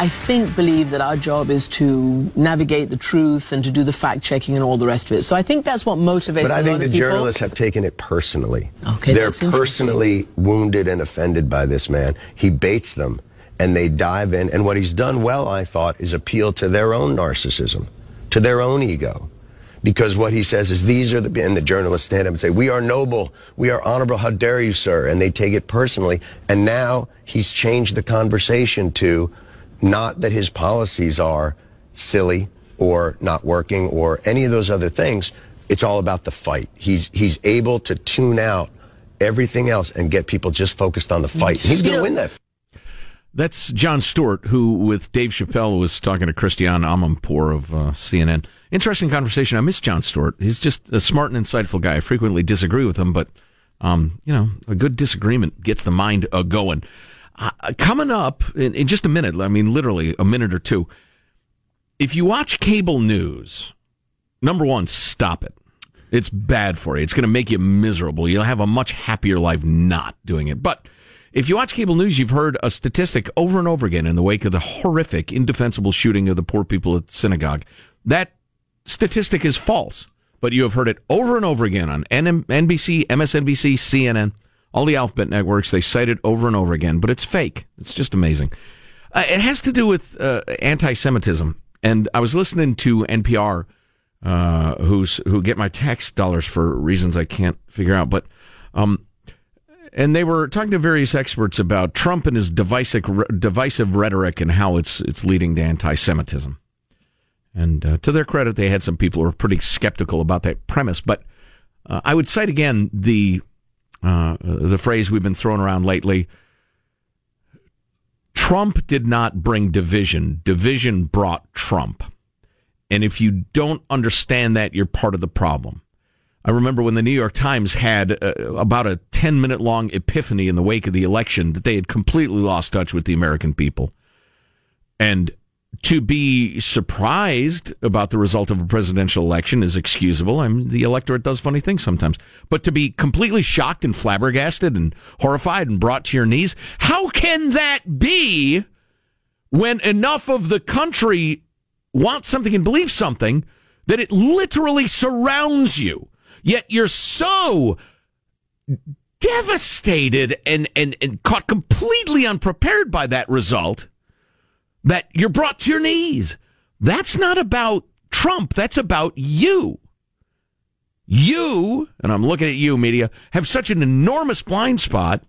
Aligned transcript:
I 0.00 0.08
think, 0.08 0.56
believe 0.56 0.88
that 0.92 1.02
our 1.02 1.14
job 1.14 1.50
is 1.50 1.68
to 1.68 2.32
navigate 2.34 2.88
the 2.88 2.96
truth 2.96 3.52
and 3.52 3.62
to 3.62 3.70
do 3.70 3.84
the 3.84 3.92
fact 3.92 4.22
checking 4.22 4.54
and 4.54 4.64
all 4.64 4.78
the 4.78 4.86
rest 4.86 5.10
of 5.10 5.18
it. 5.18 5.24
So 5.24 5.36
I 5.36 5.42
think 5.42 5.62
that's 5.62 5.84
what 5.84 5.98
motivates. 5.98 6.44
But 6.44 6.52
I 6.52 6.62
think 6.62 6.78
the 6.78 6.86
people. 6.86 7.00
journalists 7.00 7.38
have 7.40 7.54
taken 7.54 7.84
it 7.84 7.98
personally. 7.98 8.70
Okay, 8.94 9.12
They're 9.12 9.30
personally 9.30 10.26
wounded 10.36 10.88
and 10.88 11.02
offended 11.02 11.50
by 11.50 11.66
this 11.66 11.90
man. 11.90 12.14
He 12.34 12.48
baits 12.48 12.94
them 12.94 13.20
and 13.58 13.76
they 13.76 13.90
dive 13.90 14.32
in. 14.32 14.48
And 14.48 14.64
what 14.64 14.78
he's 14.78 14.94
done 14.94 15.22
well, 15.22 15.46
I 15.46 15.64
thought, 15.64 16.00
is 16.00 16.14
appeal 16.14 16.54
to 16.54 16.68
their 16.70 16.94
own 16.94 17.14
narcissism, 17.14 17.86
to 18.30 18.40
their 18.40 18.62
own 18.62 18.82
ego. 18.82 19.28
Because 19.82 20.16
what 20.16 20.32
he 20.32 20.42
says 20.42 20.70
is 20.70 20.82
these 20.82 21.12
are 21.12 21.20
the, 21.20 21.44
and 21.44 21.54
the 21.54 21.60
journalists 21.60 22.06
stand 22.06 22.26
up 22.26 22.32
and 22.32 22.40
say, 22.40 22.48
we 22.48 22.70
are 22.70 22.80
noble, 22.80 23.34
we 23.58 23.68
are 23.68 23.82
honorable, 23.82 24.16
how 24.16 24.30
dare 24.30 24.62
you, 24.62 24.72
sir? 24.72 25.08
And 25.08 25.20
they 25.20 25.30
take 25.30 25.52
it 25.52 25.66
personally. 25.66 26.22
And 26.48 26.64
now 26.64 27.08
he's 27.26 27.52
changed 27.52 27.96
the 27.96 28.02
conversation 28.02 28.92
to 28.92 29.30
not 29.82 30.20
that 30.20 30.32
his 30.32 30.50
policies 30.50 31.20
are 31.20 31.56
silly 31.94 32.48
or 32.78 33.16
not 33.20 33.44
working 33.44 33.88
or 33.88 34.20
any 34.24 34.44
of 34.44 34.50
those 34.50 34.70
other 34.70 34.88
things. 34.88 35.32
It's 35.68 35.82
all 35.82 35.98
about 35.98 36.24
the 36.24 36.30
fight. 36.30 36.68
He's, 36.76 37.10
he's 37.12 37.38
able 37.44 37.78
to 37.80 37.94
tune 37.94 38.38
out 38.38 38.70
everything 39.20 39.68
else 39.68 39.90
and 39.90 40.10
get 40.10 40.26
people 40.26 40.50
just 40.50 40.76
focused 40.76 41.12
on 41.12 41.22
the 41.22 41.28
fight. 41.28 41.58
He's 41.58 41.82
going 41.82 41.96
to 41.96 42.02
win 42.02 42.14
that. 42.14 42.32
That's 43.32 43.70
Jon 43.72 44.00
Stewart, 44.00 44.46
who 44.46 44.72
with 44.72 45.12
Dave 45.12 45.30
Chappelle 45.30 45.78
was 45.78 46.00
talking 46.00 46.26
to 46.26 46.32
Christiane 46.32 46.82
Amanpour 46.82 47.54
of 47.54 47.72
uh, 47.72 47.76
CNN. 47.92 48.44
Interesting 48.72 49.08
conversation. 49.08 49.56
I 49.56 49.60
miss 49.60 49.80
Jon 49.80 50.02
Stewart. 50.02 50.34
He's 50.40 50.58
just 50.58 50.92
a 50.92 50.98
smart 50.98 51.30
and 51.30 51.44
insightful 51.44 51.80
guy. 51.80 51.96
I 51.96 52.00
frequently 52.00 52.42
disagree 52.42 52.84
with 52.84 52.96
him, 52.96 53.12
but 53.12 53.28
um, 53.80 54.20
you 54.24 54.34
know, 54.34 54.50
a 54.66 54.74
good 54.74 54.96
disagreement 54.96 55.62
gets 55.62 55.84
the 55.84 55.90
mind 55.90 56.26
uh, 56.32 56.42
going. 56.42 56.82
Uh, 57.40 57.50
coming 57.78 58.10
up 58.10 58.44
in, 58.54 58.74
in 58.74 58.86
just 58.86 59.06
a 59.06 59.08
minute, 59.08 59.34
I 59.40 59.48
mean, 59.48 59.72
literally 59.72 60.14
a 60.18 60.24
minute 60.24 60.52
or 60.52 60.58
two. 60.58 60.86
If 61.98 62.14
you 62.14 62.26
watch 62.26 62.60
cable 62.60 63.00
news, 63.00 63.72
number 64.42 64.64
one, 64.64 64.86
stop 64.86 65.42
it. 65.42 65.54
It's 66.10 66.28
bad 66.28 66.78
for 66.78 66.96
you. 66.96 67.02
It's 67.02 67.14
going 67.14 67.22
to 67.22 67.28
make 67.28 67.50
you 67.50 67.58
miserable. 67.58 68.28
You'll 68.28 68.42
have 68.42 68.60
a 68.60 68.66
much 68.66 68.92
happier 68.92 69.38
life 69.38 69.64
not 69.64 70.16
doing 70.24 70.48
it. 70.48 70.62
But 70.62 70.86
if 71.32 71.48
you 71.48 71.56
watch 71.56 71.72
cable 71.72 71.94
news, 71.94 72.18
you've 72.18 72.30
heard 72.30 72.58
a 72.62 72.70
statistic 72.70 73.30
over 73.36 73.58
and 73.58 73.68
over 73.68 73.86
again 73.86 74.06
in 74.06 74.16
the 74.16 74.22
wake 74.22 74.44
of 74.44 74.52
the 74.52 74.60
horrific, 74.60 75.32
indefensible 75.32 75.92
shooting 75.92 76.28
of 76.28 76.36
the 76.36 76.42
poor 76.42 76.64
people 76.64 76.96
at 76.96 77.06
the 77.06 77.12
synagogue. 77.12 77.62
That 78.04 78.32
statistic 78.84 79.44
is 79.44 79.56
false, 79.56 80.06
but 80.40 80.52
you 80.52 80.62
have 80.64 80.74
heard 80.74 80.88
it 80.88 80.98
over 81.08 81.36
and 81.36 81.44
over 81.44 81.64
again 81.64 81.88
on 81.88 82.04
NBC, 82.04 83.06
MSNBC, 83.06 83.74
CNN, 83.74 84.32
all 84.72 84.84
the 84.84 84.96
alphabet 84.96 85.28
networks. 85.28 85.70
They 85.70 85.80
cite 85.80 86.08
it 86.08 86.18
over 86.24 86.46
and 86.46 86.56
over 86.56 86.72
again, 86.72 86.98
but 86.98 87.10
it's 87.10 87.24
fake. 87.24 87.66
It's 87.78 87.94
just 87.94 88.14
amazing. 88.14 88.52
Uh, 89.12 89.24
it 89.28 89.40
has 89.40 89.60
to 89.62 89.72
do 89.72 89.86
with 89.86 90.20
uh, 90.20 90.42
anti-Semitism, 90.60 91.60
and 91.82 92.08
I 92.14 92.20
was 92.20 92.34
listening 92.34 92.76
to 92.76 93.04
NPR, 93.06 93.66
uh, 94.22 94.74
who's 94.76 95.20
who 95.26 95.42
get 95.42 95.58
my 95.58 95.68
tax 95.68 96.10
dollars 96.10 96.46
for 96.46 96.76
reasons 96.76 97.16
I 97.16 97.24
can't 97.24 97.58
figure 97.68 97.94
out, 97.94 98.10
but. 98.10 98.26
Um, 98.74 99.06
and 99.92 100.14
they 100.14 100.22
were 100.22 100.46
talking 100.46 100.70
to 100.70 100.78
various 100.78 101.16
experts 101.16 101.58
about 101.58 101.94
Trump 101.94 102.24
and 102.24 102.36
his 102.36 102.52
divisive, 102.52 103.02
divisive 103.40 103.96
rhetoric 103.96 104.40
and 104.40 104.52
how 104.52 104.76
it's 104.76 105.00
it's 105.00 105.24
leading 105.24 105.56
to 105.56 105.62
anti-Semitism. 105.62 106.56
And 107.54 107.84
uh, 107.84 107.98
to 108.02 108.12
their 108.12 108.24
credit, 108.24 108.56
they 108.56 108.68
had 108.68 108.82
some 108.82 108.96
people 108.96 109.22
who 109.22 109.26
were 109.26 109.32
pretty 109.32 109.58
skeptical 109.58 110.20
about 110.20 110.42
that 110.44 110.66
premise. 110.66 111.00
But 111.00 111.22
uh, 111.86 112.00
I 112.04 112.14
would 112.14 112.28
cite 112.28 112.48
again 112.48 112.90
the 112.92 113.42
uh, 114.02 114.36
the 114.40 114.78
phrase 114.78 115.10
we've 115.10 115.22
been 115.22 115.34
throwing 115.34 115.60
around 115.60 115.84
lately. 115.84 116.28
Trump 118.34 118.86
did 118.86 119.06
not 119.06 119.42
bring 119.42 119.70
division. 119.70 120.40
Division 120.44 121.04
brought 121.04 121.52
Trump. 121.52 122.02
And 122.90 123.04
if 123.04 123.20
you 123.20 123.44
don't 123.52 123.82
understand 123.90 124.56
that, 124.56 124.74
you're 124.74 124.86
part 124.86 125.14
of 125.14 125.20
the 125.20 125.28
problem. 125.28 125.82
I 126.44 126.50
remember 126.50 126.82
when 126.82 126.94
the 126.94 127.02
New 127.02 127.10
York 127.10 127.34
Times 127.34 127.74
had 127.74 128.12
uh, 128.22 128.32
about 128.54 128.86
a 128.86 128.96
10 129.12 129.40
minute 129.40 129.60
long 129.60 129.90
epiphany 129.92 130.48
in 130.48 130.56
the 130.56 130.62
wake 130.62 130.86
of 130.86 130.92
the 130.92 131.02
election 131.02 131.52
that 131.52 131.64
they 131.64 131.74
had 131.74 131.86
completely 131.86 132.40
lost 132.40 132.72
touch 132.72 132.94
with 132.94 133.04
the 133.04 133.12
American 133.12 133.54
people. 133.54 133.92
And 134.98 135.30
to 135.82 136.00
be 136.00 136.60
surprised 136.60 137.72
about 137.82 138.10
the 138.10 138.18
result 138.18 138.50
of 138.50 138.60
a 138.60 138.66
presidential 138.66 139.24
election 139.24 139.62
is 139.62 139.76
excusable. 139.76 140.40
I 140.40 140.48
mean, 140.48 140.68
the 140.68 140.82
electorate 140.82 141.22
does 141.22 141.40
funny 141.40 141.60
things 141.60 141.82
sometimes. 141.82 142.18
But 142.50 142.62
to 142.64 142.72
be 142.72 142.90
completely 142.90 143.42
shocked 143.42 143.84
and 143.84 143.96
flabbergasted 143.96 144.76
and 144.76 144.94
horrified 145.20 145.68
and 145.68 145.80
brought 145.80 146.04
to 146.06 146.16
your 146.16 146.26
knees, 146.26 146.54
how 146.80 147.08
can 147.08 147.50
that 147.50 147.98
be 147.98 148.64
when 149.48 149.80
enough 149.80 150.28
of 150.28 150.50
the 150.50 150.60
country 150.60 151.44
wants 151.94 152.28
something 152.28 152.54
and 152.54 152.62
believes 152.62 152.92
something 152.92 153.44
that 153.86 154.00
it 154.00 154.12
literally 154.12 154.86
surrounds 154.86 155.80
you? 155.80 156.08
Yet 156.42 156.66
you're 156.68 156.88
so 156.88 157.78
devastated 159.20 160.38
and, 160.44 160.68
and, 160.76 160.94
and 161.00 161.22
caught 161.22 161.46
completely 161.46 162.26
unprepared 162.26 162.90
by 162.90 163.06
that 163.06 163.28
result 163.30 163.88
that 164.84 165.08
you're 165.12 165.28
brought 165.28 165.60
to 165.60 165.70
your 165.70 165.80
knees. 165.80 166.36
That's 166.80 167.16
not 167.16 167.38
about 167.38 167.84
Trump. 168.10 168.54
That's 168.54 168.78
about 168.78 169.12
you. 169.16 169.78
You, 171.06 171.88
and 172.02 172.12
I'm 172.12 172.24
looking 172.24 172.48
at 172.48 172.54
you, 172.54 172.78
media, 172.78 173.10
have 173.32 173.48
such 173.48 173.70
an 173.70 173.82
enormous 173.82 174.42
blind 174.42 174.80
spot. 174.80 175.22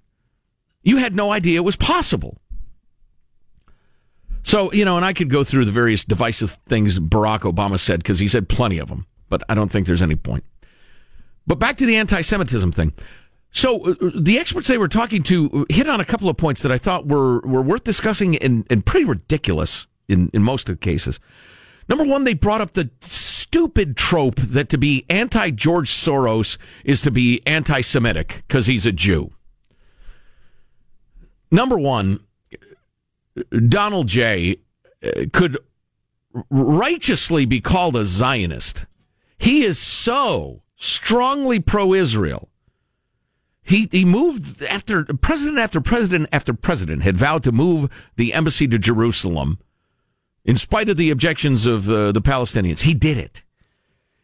You 0.84 0.98
had 0.98 1.16
no 1.16 1.32
idea 1.32 1.58
it 1.58 1.66
was 1.66 1.76
possible. 1.76 2.38
So, 4.44 4.72
you 4.74 4.86
know, 4.86 4.96
and 4.96 5.06
I 5.06 5.14
could 5.14 5.30
go 5.30 5.44
through 5.44 5.66
the 5.66 5.72
various 5.72 6.06
divisive 6.06 6.58
things 6.68 7.00
Barack 7.00 7.42
Obama 7.42 7.80
said 7.80 8.00
because 8.00 8.20
he 8.20 8.28
said 8.28 8.50
plenty 8.50 8.80
of 8.80 8.90
them, 8.90 9.06
but 9.30 9.44
I 9.50 9.56
don't 9.56 9.72
think 9.72 9.88
there's 9.88 10.02
any 10.02 10.16
point. 10.16 10.44
But 11.48 11.60
back 11.60 11.78
to 11.78 11.86
the 11.86 11.98
anti 11.98 12.22
Semitism 12.22 12.72
thing. 12.72 12.94
So 13.52 13.92
uh, 13.92 14.12
the 14.16 14.40
experts 14.40 14.68
they 14.68 14.78
were 14.78 14.88
talking 14.88 15.24
to 15.24 15.66
hit 15.70 15.88
on 15.88 16.00
a 16.00 16.06
couple 16.06 16.30
of 16.30 16.38
points 16.38 16.62
that 16.62 16.72
I 16.72 16.78
thought 16.78 17.08
were, 17.08 17.40
were 17.42 17.62
worth 17.62 17.84
discussing 17.84 18.38
and, 18.38 18.66
and 18.70 18.86
pretty 18.86 19.06
ridiculous 19.06 19.88
in, 20.08 20.30
in 20.34 20.42
most 20.42 20.70
of 20.70 20.76
the 20.76 20.80
cases. 20.80 21.20
Number 21.90 22.06
one, 22.06 22.24
they 22.24 22.34
brought 22.34 22.62
up 22.62 22.74
the 22.74 22.90
stupid 23.02 23.98
trope 23.98 24.36
that 24.36 24.70
to 24.70 24.78
be 24.78 25.06
anti 25.10 25.52
George 25.52 25.90
Soros 25.90 26.58
is 26.86 27.02
to 27.02 27.12
be 27.12 27.42
anti 27.46 27.82
Semitic 27.82 28.44
because 28.48 28.68
he's 28.68 28.86
a 28.86 28.92
Jew. 28.94 29.32
Number 31.52 31.78
one, 31.78 32.22
Donald 33.68 34.08
J. 34.08 34.58
Uh, 35.04 35.26
could 35.34 35.58
righteously 36.50 37.46
be 37.46 37.60
called 37.60 37.98
a 37.98 38.06
Zionist. 38.06 38.86
He 39.38 39.64
is 39.64 39.78
so 39.80 40.62
strongly 40.76 41.60
pro 41.60 41.94
Israel 41.94 42.51
he 43.64 43.88
he 43.92 44.06
moved 44.06 44.64
after 44.64 45.04
president 45.06 45.60
after 45.60 45.82
president 45.82 46.30
after 46.32 46.54
president 46.54 47.04
had 47.04 47.18
vowed 47.18 47.44
to 47.44 47.52
move 47.52 47.90
the 48.16 48.34
embassy 48.34 48.68
to 48.68 48.80
Jerusalem, 48.80 49.60
in 50.44 50.58
spite 50.58 50.90
of 50.90 50.98
the 50.98 51.10
objections 51.10 51.66
of 51.66 51.90
uh, 51.90 52.12
the 52.12 52.22
Palestinians. 52.22 52.82
He 52.82 52.94
did 52.94 53.18
it. 53.18 53.44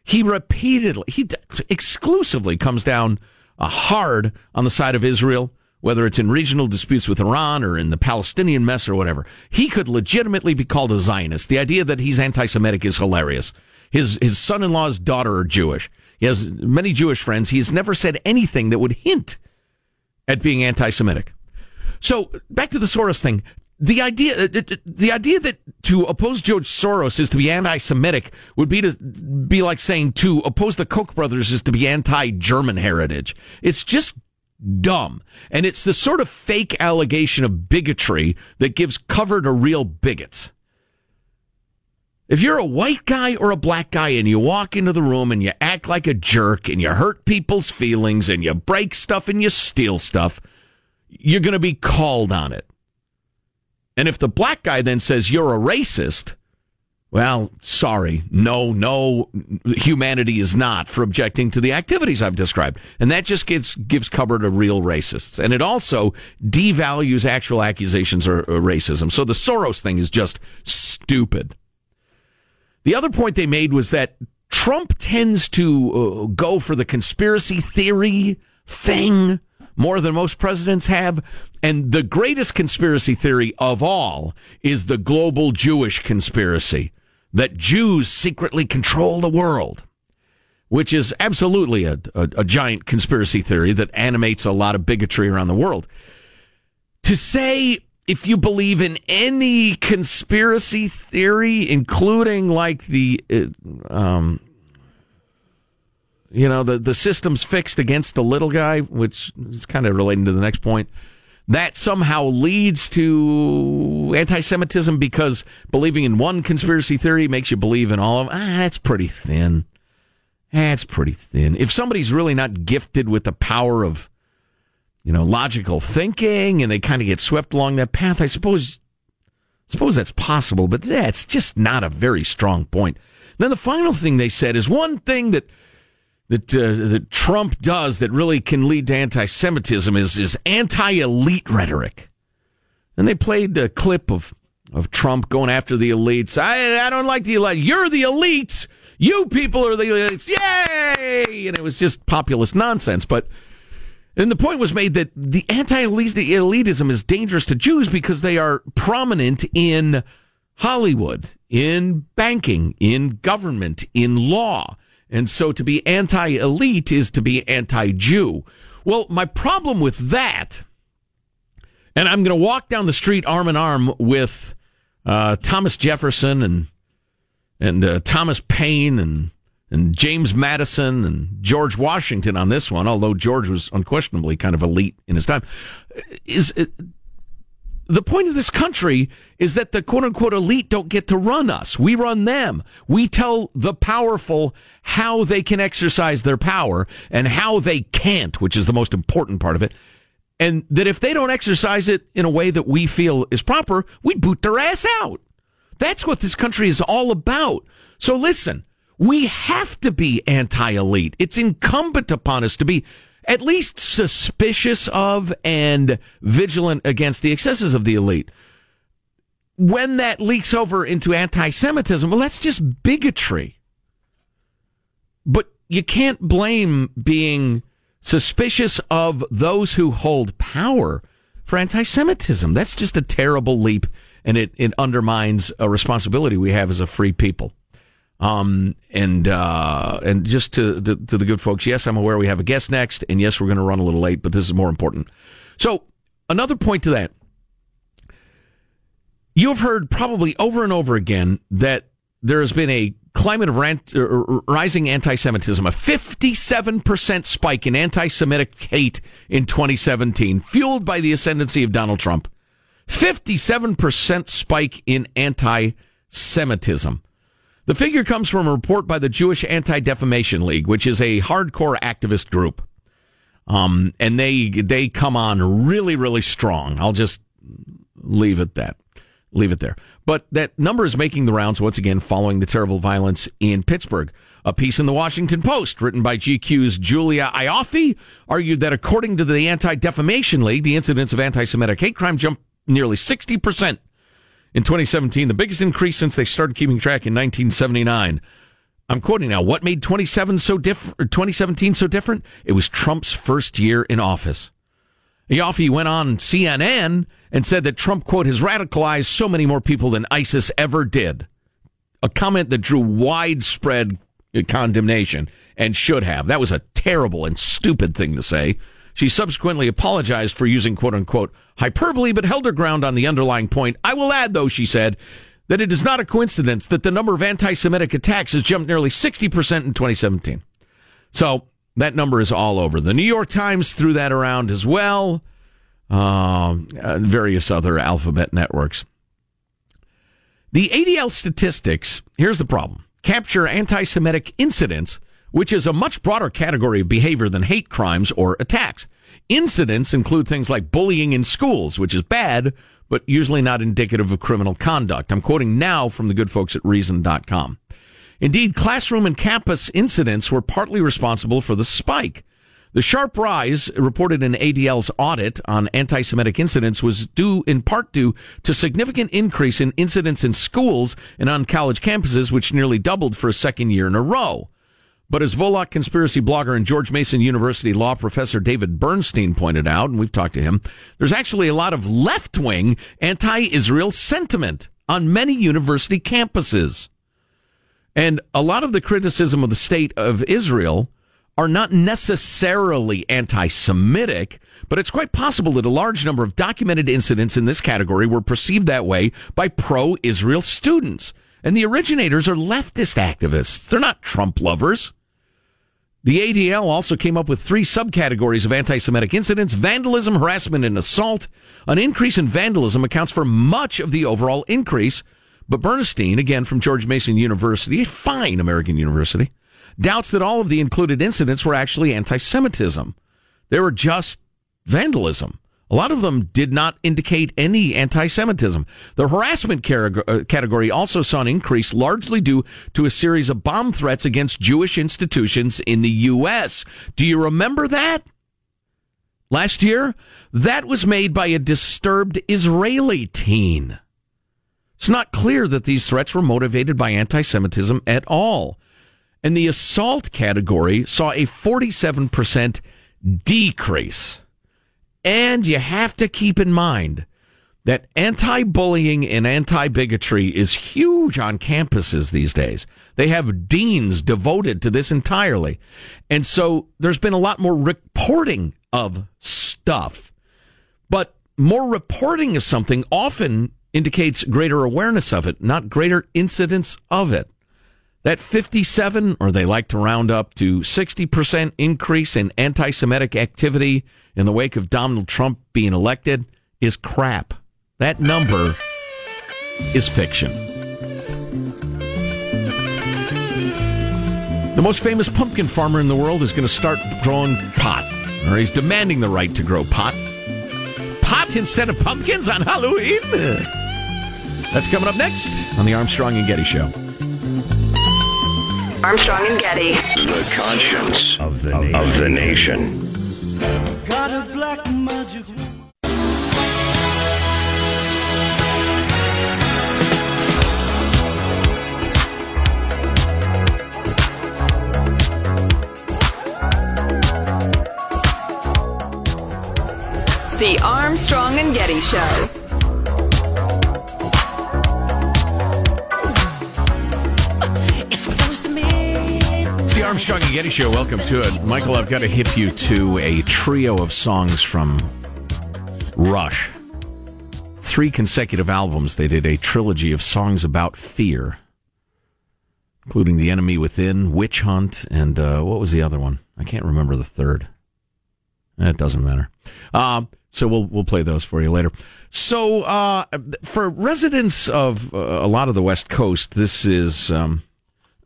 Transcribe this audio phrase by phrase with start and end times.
[0.02, 1.28] He repeatedly, he
[1.68, 3.18] exclusively comes down
[3.58, 7.76] uh, hard on the side of Israel, whether it's in regional disputes with Iran or
[7.76, 9.26] in the Palestinian mess or whatever.
[9.50, 11.50] He could legitimately be called a Zionist.
[11.50, 13.52] The idea that he's anti-Semitic is hilarious.
[13.90, 15.90] His his son-in-law's daughter are Jewish.
[16.18, 17.50] He has many Jewish friends.
[17.50, 19.38] He has never said anything that would hint
[20.26, 21.32] at being anti-Semitic.
[22.00, 23.42] So back to the Soros thing.
[23.80, 28.32] The idea, uh, uh, the idea that to oppose George Soros is to be anti-Semitic
[28.56, 32.76] would be to be like saying to oppose the Koch brothers is to be anti-German
[32.76, 33.36] heritage.
[33.62, 34.16] It's just
[34.80, 35.22] dumb.
[35.52, 40.50] And it's the sort of fake allegation of bigotry that gives cover to real bigots.
[42.28, 45.32] If you're a white guy or a black guy and you walk into the room
[45.32, 49.28] and you act like a jerk and you hurt people's feelings and you break stuff
[49.28, 50.38] and you steal stuff,
[51.08, 52.66] you're going to be called on it.
[53.96, 56.34] And if the black guy then says you're a racist,
[57.10, 59.30] well, sorry, no, no,
[59.64, 62.78] humanity is not for objecting to the activities I've described.
[63.00, 65.42] And that just gives, gives cover to real racists.
[65.42, 66.12] And it also
[66.44, 69.10] devalues actual accusations of racism.
[69.10, 71.56] So the Soros thing is just stupid.
[72.88, 74.16] The other point they made was that
[74.48, 79.40] Trump tends to uh, go for the conspiracy theory thing
[79.76, 81.22] more than most presidents have.
[81.62, 86.92] And the greatest conspiracy theory of all is the global Jewish conspiracy
[87.30, 89.84] that Jews secretly control the world,
[90.68, 95.28] which is absolutely a, a, a giant conspiracy theory that animates a lot of bigotry
[95.28, 95.86] around the world.
[97.02, 104.40] To say if you believe in any conspiracy theory, including like the, uh, um,
[106.30, 110.24] you know, the, the system's fixed against the little guy, which is kind of relating
[110.24, 110.88] to the next point,
[111.48, 117.92] that somehow leads to anti Semitism because believing in one conspiracy theory makes you believe
[117.92, 118.36] in all of them.
[118.36, 119.66] Ah, that's pretty thin.
[120.50, 121.56] That's pretty thin.
[121.56, 124.08] If somebody's really not gifted with the power of
[125.08, 128.20] you know, logical thinking and they kind of get swept along that path.
[128.20, 128.78] I suppose,
[129.66, 132.98] suppose that's possible, but that's just not a very strong point.
[133.38, 135.48] Then the final thing they said is one thing that
[136.28, 142.10] that uh, that Trump does that really can lead to anti-Semitism is is anti-elite rhetoric.
[142.98, 144.34] And they played a clip of
[144.74, 146.36] of Trump going after the elites.
[146.36, 147.64] I I don't like the elite.
[147.64, 148.66] You're the elites.
[148.98, 150.28] You people are the elites.
[150.28, 151.46] Yay!
[151.46, 153.26] And it was just populist nonsense, but
[154.18, 158.62] and the point was made that the anti-elitism is dangerous to Jews because they are
[158.74, 160.02] prominent in
[160.56, 164.76] Hollywood, in banking, in government, in law.
[165.08, 168.44] And so to be anti-elite is to be anti-Jew.
[168.84, 170.64] Well, my problem with that,
[171.94, 174.54] and I'm going to walk down the street arm in arm with
[175.06, 176.66] uh, Thomas Jefferson and
[177.60, 179.30] and uh, Thomas Paine and
[179.70, 184.62] and James Madison and George Washington on this one, although George was unquestionably kind of
[184.62, 185.42] elite in his time,
[186.24, 186.52] is
[187.88, 189.08] the point of this country
[189.38, 191.78] is that the quote unquote elite don't get to run us.
[191.78, 192.62] We run them.
[192.86, 198.56] We tell the powerful how they can exercise their power and how they can't, which
[198.56, 199.72] is the most important part of it.
[200.38, 203.84] And that if they don't exercise it in a way that we feel is proper,
[204.02, 205.20] we boot their ass out.
[205.78, 207.64] That's what this country is all about.
[207.98, 208.64] So listen,
[208.98, 211.14] we have to be anti elite.
[211.18, 212.84] It's incumbent upon us to be
[213.24, 218.30] at least suspicious of and vigilant against the excesses of the elite.
[219.56, 223.58] When that leaks over into anti Semitism, well, that's just bigotry.
[225.24, 227.62] But you can't blame being
[228.00, 231.02] suspicious of those who hold power
[231.44, 232.54] for anti Semitism.
[232.54, 233.86] That's just a terrible leap,
[234.24, 237.52] and it, it undermines a responsibility we have as a free people.
[238.20, 242.26] Um, and, uh, and just to, to, to the good folks, yes, I'm aware we
[242.26, 244.44] have a guest next, and yes, we're going to run a little late, but this
[244.44, 245.08] is more important.
[245.56, 245.84] So,
[246.28, 247.12] another point to that.
[249.34, 251.84] You have heard probably over and over again that
[252.22, 254.06] there has been a climate of rant, uh,
[254.48, 261.12] rising anti Semitism, a 57% spike in anti Semitic hate in 2017, fueled by the
[261.12, 262.28] ascendancy of Donald Trump.
[262.88, 265.70] 57% spike in anti
[266.08, 267.02] Semitism.
[267.68, 271.20] The figure comes from a report by the Jewish Anti Defamation League, which is a
[271.20, 272.66] hardcore activist group.
[273.46, 276.80] Um, and they they come on really really strong.
[276.80, 277.20] I'll just
[277.96, 278.78] leave it that
[279.32, 279.76] leave it there.
[280.06, 284.10] But that number is making the rounds once again following the terrible violence in Pittsburgh.
[284.46, 287.98] A piece in the Washington Post written by GQ's Julia Ioffe
[288.30, 292.16] argued that according to the Anti Defamation League, the incidence of anti Semitic hate crime
[292.16, 293.76] jumped nearly 60%
[294.58, 298.20] in 2017, the biggest increase since they started keeping track in 1979.
[298.88, 299.40] I'm quoting now.
[299.40, 302.26] What made 27 so diff- 2017 so different?
[302.44, 304.50] It was Trump's first year in office.
[305.30, 309.90] Ioffe went on CNN and said that Trump, quote, has radicalized so many more people
[309.90, 311.28] than ISIS ever did.
[312.02, 313.96] A comment that drew widespread
[314.48, 316.26] condemnation and should have.
[316.26, 318.56] That was a terrible and stupid thing to say.
[318.98, 323.46] She subsequently apologized for using quote unquote hyperbole, but held her ground on the underlying
[323.46, 323.76] point.
[323.84, 324.96] I will add, though, she said,
[325.46, 328.66] that it is not a coincidence that the number of anti Semitic attacks has jumped
[328.66, 329.26] nearly 60%
[329.66, 330.42] in 2017.
[331.12, 331.44] So
[331.76, 332.80] that number is all over.
[332.80, 335.22] The New York Times threw that around as well,
[335.88, 338.84] uh, various other alphabet networks.
[340.50, 344.98] The ADL statistics, here's the problem capture anti Semitic incidents
[345.30, 348.86] which is a much broader category of behavior than hate crimes or attacks.
[349.28, 352.52] Incidents include things like bullying in schools, which is bad,
[352.88, 355.12] but usually not indicative of criminal conduct.
[355.12, 357.58] I'm quoting now from the good folks at Reason.com.
[358.20, 362.24] Indeed, classroom and campus incidents were partly responsible for the spike.
[362.72, 368.14] The sharp rise reported in ADL's audit on anti-Semitic incidents was due in part due
[368.42, 373.28] to significant increase in incidents in schools and on college campuses, which nearly doubled for
[373.28, 374.48] a second year in a row.
[375.10, 379.88] But as Volokh conspiracy blogger and George Mason University law professor David Bernstein pointed out,
[379.88, 380.60] and we've talked to him,
[380.98, 386.90] there's actually a lot of left wing anti Israel sentiment on many university campuses.
[387.96, 390.90] And a lot of the criticism of the state of Israel
[391.38, 396.88] are not necessarily anti Semitic, but it's quite possible that a large number of documented
[396.88, 401.14] incidents in this category were perceived that way by pro Israel students.
[401.42, 403.66] And the originators are leftist activists.
[403.66, 404.92] They're not Trump lovers.
[406.04, 410.78] The ADL also came up with three subcategories of anti Semitic incidents vandalism, harassment, and
[410.78, 411.28] assault.
[411.66, 415.02] An increase in vandalism accounts for much of the overall increase.
[415.48, 419.30] But Bernstein, again from George Mason University, a fine American university,
[419.80, 422.94] doubts that all of the included incidents were actually anti Semitism.
[423.50, 424.20] They were just
[424.66, 425.40] vandalism.
[425.70, 428.64] A lot of them did not indicate any anti Semitism.
[428.94, 433.72] The harassment uh, category also saw an increase, largely due to a series of bomb
[433.72, 436.64] threats against Jewish institutions in the U.S.
[436.96, 438.02] Do you remember that?
[439.30, 439.94] Last year,
[440.32, 443.78] that was made by a disturbed Israeli teen.
[444.76, 448.58] It's not clear that these threats were motivated by anti Semitism at all.
[449.22, 452.60] And the assault category saw a 47%
[453.24, 454.20] decrease.
[455.04, 457.06] And you have to keep in mind
[457.64, 462.66] that anti bullying and anti bigotry is huge on campuses these days.
[462.96, 465.60] They have deans devoted to this entirely.
[466.08, 470.12] And so there's been a lot more reporting of stuff.
[470.88, 477.12] But more reporting of something often indicates greater awareness of it, not greater incidence of
[477.12, 477.30] it.
[478.04, 483.84] That 57, or they like to round up to 60% increase in anti Semitic activity
[484.14, 486.26] in the wake of Donald Trump being elected
[486.60, 487.34] is crap.
[487.78, 488.54] That number
[489.74, 490.32] is fiction.
[494.54, 497.84] The most famous pumpkin farmer in the world is going to start growing pot,
[498.28, 499.94] or he's demanding the right to grow pot.
[501.00, 503.00] Pot instead of pumpkins on Halloween?
[504.52, 506.72] That's coming up next on the Armstrong and Getty Show.
[508.84, 509.72] Armstrong and Getty.
[509.72, 511.74] The conscience of the nation.
[511.74, 513.84] Of the nation.
[513.86, 515.24] Got a black magic.
[530.38, 532.47] The Armstrong and Getty Show.
[539.88, 540.70] Armstrong and Getty Show.
[540.70, 541.44] Welcome to it.
[541.44, 544.78] Michael, I've got to hip you to a trio of songs from
[545.96, 546.50] Rush.
[547.60, 548.96] Three consecutive albums.
[548.96, 551.38] They did a trilogy of songs about fear,
[552.84, 556.18] including The Enemy Within, Witch Hunt, and uh, what was the other one?
[556.36, 557.48] I can't remember the third.
[558.58, 559.30] It doesn't matter.
[559.72, 561.72] Uh, so we'll we'll play those for you later.
[562.10, 563.06] So uh,
[563.42, 567.42] for residents of uh, a lot of the West Coast, this is um,